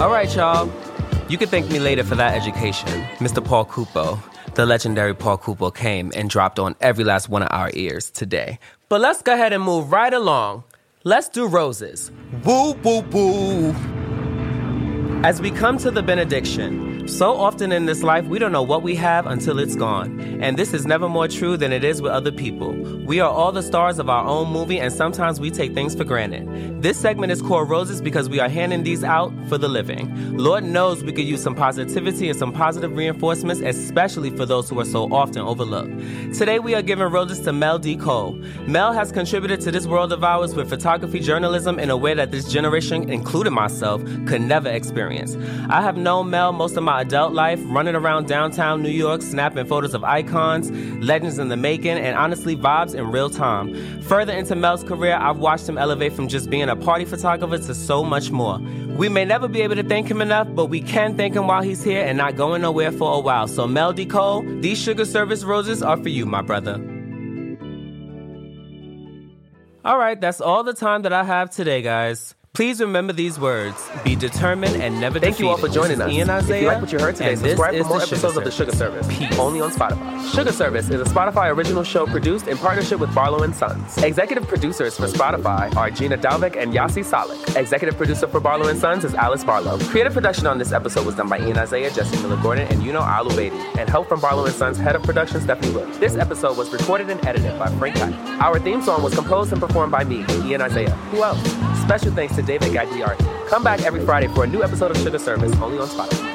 All 0.00 0.10
right, 0.10 0.34
y'all. 0.34 0.70
You 1.28 1.36
can 1.36 1.48
thank 1.48 1.70
me 1.70 1.80
later 1.80 2.04
for 2.04 2.14
that 2.14 2.34
education. 2.34 2.88
Mr. 3.18 3.44
Paul 3.44 3.66
Cupo, 3.66 4.18
the 4.54 4.66
legendary 4.66 5.14
Paul 5.14 5.38
Cupo, 5.38 5.70
came 5.70 6.12
and 6.14 6.28
dropped 6.28 6.58
on 6.58 6.76
every 6.80 7.04
last 7.04 7.28
one 7.28 7.42
of 7.42 7.48
our 7.50 7.70
ears 7.74 8.10
today. 8.10 8.58
But 8.88 9.00
let's 9.00 9.22
go 9.22 9.34
ahead 9.34 9.52
and 9.52 9.62
move 9.62 9.92
right 9.92 10.12
along. 10.12 10.64
Let's 11.04 11.28
do 11.28 11.46
roses. 11.46 12.10
Woo, 12.44 12.72
woo, 12.72 13.00
woo. 13.00 13.74
As 15.24 15.40
we 15.40 15.50
come 15.50 15.78
to 15.78 15.90
the 15.90 16.02
benediction, 16.02 16.97
so 17.08 17.34
often 17.34 17.72
in 17.72 17.86
this 17.86 18.02
life 18.02 18.26
we 18.26 18.38
don't 18.38 18.52
know 18.52 18.62
what 18.62 18.82
we 18.82 18.94
have 18.96 19.26
until 19.26 19.58
it's 19.58 19.74
gone. 19.74 20.20
And 20.40 20.56
this 20.56 20.72
is 20.72 20.86
never 20.86 21.08
more 21.08 21.26
true 21.26 21.56
than 21.56 21.72
it 21.72 21.82
is 21.82 22.02
with 22.02 22.12
other 22.12 22.30
people. 22.30 22.72
We 23.06 23.20
are 23.20 23.30
all 23.30 23.50
the 23.50 23.62
stars 23.62 23.98
of 23.98 24.08
our 24.08 24.24
own 24.24 24.52
movie, 24.52 24.78
and 24.78 24.92
sometimes 24.92 25.40
we 25.40 25.50
take 25.50 25.74
things 25.74 25.94
for 25.94 26.04
granted. 26.04 26.82
This 26.82 26.98
segment 26.98 27.32
is 27.32 27.40
called 27.40 27.68
Roses 27.68 28.00
because 28.00 28.28
we 28.28 28.38
are 28.38 28.48
handing 28.48 28.82
these 28.82 29.02
out 29.02 29.32
for 29.48 29.58
the 29.58 29.68
living. 29.68 30.36
Lord 30.36 30.64
knows 30.64 31.02
we 31.02 31.12
could 31.12 31.24
use 31.24 31.42
some 31.42 31.54
positivity 31.54 32.28
and 32.28 32.38
some 32.38 32.52
positive 32.52 32.96
reinforcements, 32.96 33.62
especially 33.62 34.30
for 34.30 34.46
those 34.46 34.68
who 34.68 34.78
are 34.78 34.84
so 34.84 35.12
often 35.12 35.42
overlooked. 35.42 35.92
Today 36.34 36.58
we 36.58 36.74
are 36.74 36.82
giving 36.82 37.10
roses 37.10 37.40
to 37.40 37.52
Mel 37.52 37.78
D. 37.78 37.96
Cole. 37.96 38.32
Mel 38.66 38.92
has 38.92 39.10
contributed 39.10 39.60
to 39.62 39.70
this 39.70 39.86
world 39.86 40.12
of 40.12 40.22
ours 40.22 40.54
with 40.54 40.68
photography 40.68 41.20
journalism 41.20 41.78
in 41.78 41.90
a 41.90 41.96
way 41.96 42.14
that 42.14 42.30
this 42.30 42.52
generation, 42.52 43.08
including 43.08 43.54
myself, 43.54 44.02
could 44.26 44.42
never 44.42 44.68
experience. 44.68 45.36
I 45.70 45.80
have 45.82 45.96
known 45.96 46.30
Mel 46.30 46.52
most 46.52 46.76
of 46.76 46.82
my 46.82 46.97
adult 47.00 47.32
life, 47.32 47.60
running 47.64 47.94
around 47.94 48.26
downtown 48.26 48.82
New 48.82 48.90
York, 48.90 49.22
snapping 49.22 49.66
photos 49.66 49.94
of 49.94 50.04
icons, 50.04 50.70
legends 51.02 51.38
in 51.38 51.48
the 51.48 51.56
making, 51.56 51.98
and 51.98 52.16
honestly, 52.16 52.56
vibes 52.56 52.94
in 52.94 53.10
real 53.10 53.30
time. 53.30 54.02
Further 54.02 54.32
into 54.32 54.54
Mel's 54.54 54.82
career, 54.82 55.14
I've 55.14 55.38
watched 55.38 55.68
him 55.68 55.78
elevate 55.78 56.12
from 56.12 56.28
just 56.28 56.50
being 56.50 56.68
a 56.68 56.76
party 56.76 57.04
photographer 57.04 57.58
to 57.58 57.74
so 57.74 58.04
much 58.04 58.30
more. 58.30 58.58
We 58.96 59.08
may 59.08 59.24
never 59.24 59.48
be 59.48 59.62
able 59.62 59.76
to 59.76 59.84
thank 59.84 60.10
him 60.10 60.20
enough, 60.20 60.48
but 60.54 60.66
we 60.66 60.80
can 60.80 61.16
thank 61.16 61.34
him 61.34 61.46
while 61.46 61.62
he's 61.62 61.82
here 61.82 62.04
and 62.04 62.18
not 62.18 62.36
going 62.36 62.62
nowhere 62.62 62.90
for 62.90 63.14
a 63.14 63.20
while. 63.20 63.46
So, 63.46 63.66
Mel 63.66 63.92
D. 63.92 64.04
Cole, 64.04 64.42
these 64.60 64.78
shugga 64.84 65.06
service 65.06 65.44
roses 65.44 65.82
are 65.82 65.96
for 65.96 66.08
you, 66.08 66.26
my 66.26 66.42
brother. 66.42 66.74
All 69.84 69.98
right, 69.98 70.20
that's 70.20 70.40
all 70.40 70.64
the 70.64 70.74
time 70.74 71.02
that 71.02 71.12
I 71.12 71.24
have 71.24 71.50
today, 71.50 71.80
guys. 71.80 72.34
Please 72.54 72.80
remember 72.80 73.12
these 73.12 73.38
words. 73.38 73.88
Be 74.04 74.16
determined 74.16 74.74
and 74.82 75.00
never 75.00 75.20
Thank 75.20 75.38
you 75.38 75.48
all 75.48 75.58
for 75.58 75.68
joining 75.68 76.00
us. 76.00 76.10
Ian 76.10 76.28
Isaiah. 76.28 76.56
if 76.56 76.62
you 76.62 76.68
like 76.68 76.80
what 76.80 76.92
you 76.92 76.98
heard 76.98 77.14
today, 77.14 77.36
subscribe 77.36 77.76
for 77.76 77.84
more 77.84 78.02
episodes 78.02 78.36
of 78.36 78.42
The 78.42 78.50
Shugga 78.50 78.74
Service, 78.74 79.06
Peace. 79.16 79.38
only 79.38 79.60
on 79.60 79.70
Spotify. 79.70 80.18
Shugga 80.32 80.52
Service 80.52 80.88
is 80.88 81.00
a 81.00 81.04
Spotify 81.04 81.54
original 81.54 81.84
show 81.84 82.04
produced 82.06 82.48
in 82.48 82.56
partnership 82.58 82.98
with 82.98 83.14
Barlow 83.14 83.44
and 83.44 83.54
Sons. 83.54 83.96
Executive 83.98 84.48
producers 84.48 84.96
for 84.96 85.06
Spotify 85.06 85.72
are 85.76 85.88
Gina 85.90 86.18
Delvac 86.18 86.60
and 86.60 86.74
Yasi 86.74 87.02
Salek. 87.02 87.54
Executive 87.54 87.96
producer 87.96 88.26
for 88.26 88.40
Barlow 88.40 88.66
and 88.66 88.78
Sons 88.80 89.04
is 89.04 89.14
Alice 89.14 89.44
Barlow. 89.44 89.78
Creative 89.78 90.12
production 90.12 90.46
on 90.48 90.58
this 90.58 90.72
episode 90.72 91.06
was 91.06 91.14
done 91.14 91.28
by 91.28 91.38
Ian 91.38 91.58
Isaiah, 91.58 91.90
Jesse 91.92 92.16
Miller 92.22 92.42
Gordon, 92.42 92.66
and 92.68 92.82
Yuno 92.82 93.02
Alu 93.02 93.36
Beatty, 93.36 93.56
and 93.78 93.88
help 93.88 94.08
from 94.08 94.20
Barlow 94.20 94.46
and 94.46 94.54
Sons 94.54 94.78
head 94.78 94.96
of 94.96 95.02
production 95.04 95.40
Stephanie 95.40 95.70
Wood. 95.72 95.94
This 96.00 96.16
episode 96.16 96.56
was 96.56 96.72
recorded 96.72 97.08
and 97.08 97.24
edited 97.24 97.56
by 97.56 97.68
Frank 97.78 97.96
Kite. 97.96 98.14
Our 98.40 98.58
theme 98.58 98.82
song 98.82 99.04
was 99.04 99.14
composed 99.14 99.52
and 99.52 99.60
performed 99.60 99.92
by 99.92 100.02
me, 100.02 100.24
Ian 100.44 100.62
Isaiah. 100.62 100.90
Who 101.12 101.22
else? 101.22 101.67
Special 101.88 102.12
thanks 102.12 102.36
to 102.36 102.42
David 102.42 102.74
Gagliardi. 102.74 103.48
Come 103.48 103.64
back 103.64 103.80
every 103.80 104.04
Friday 104.04 104.28
for 104.28 104.44
a 104.44 104.46
new 104.46 104.62
episode 104.62 104.90
of 104.90 104.98
Shugga 104.98 105.18
Service, 105.18 105.58
only 105.58 105.78
on 105.78 105.88
Spotify. 105.88 106.28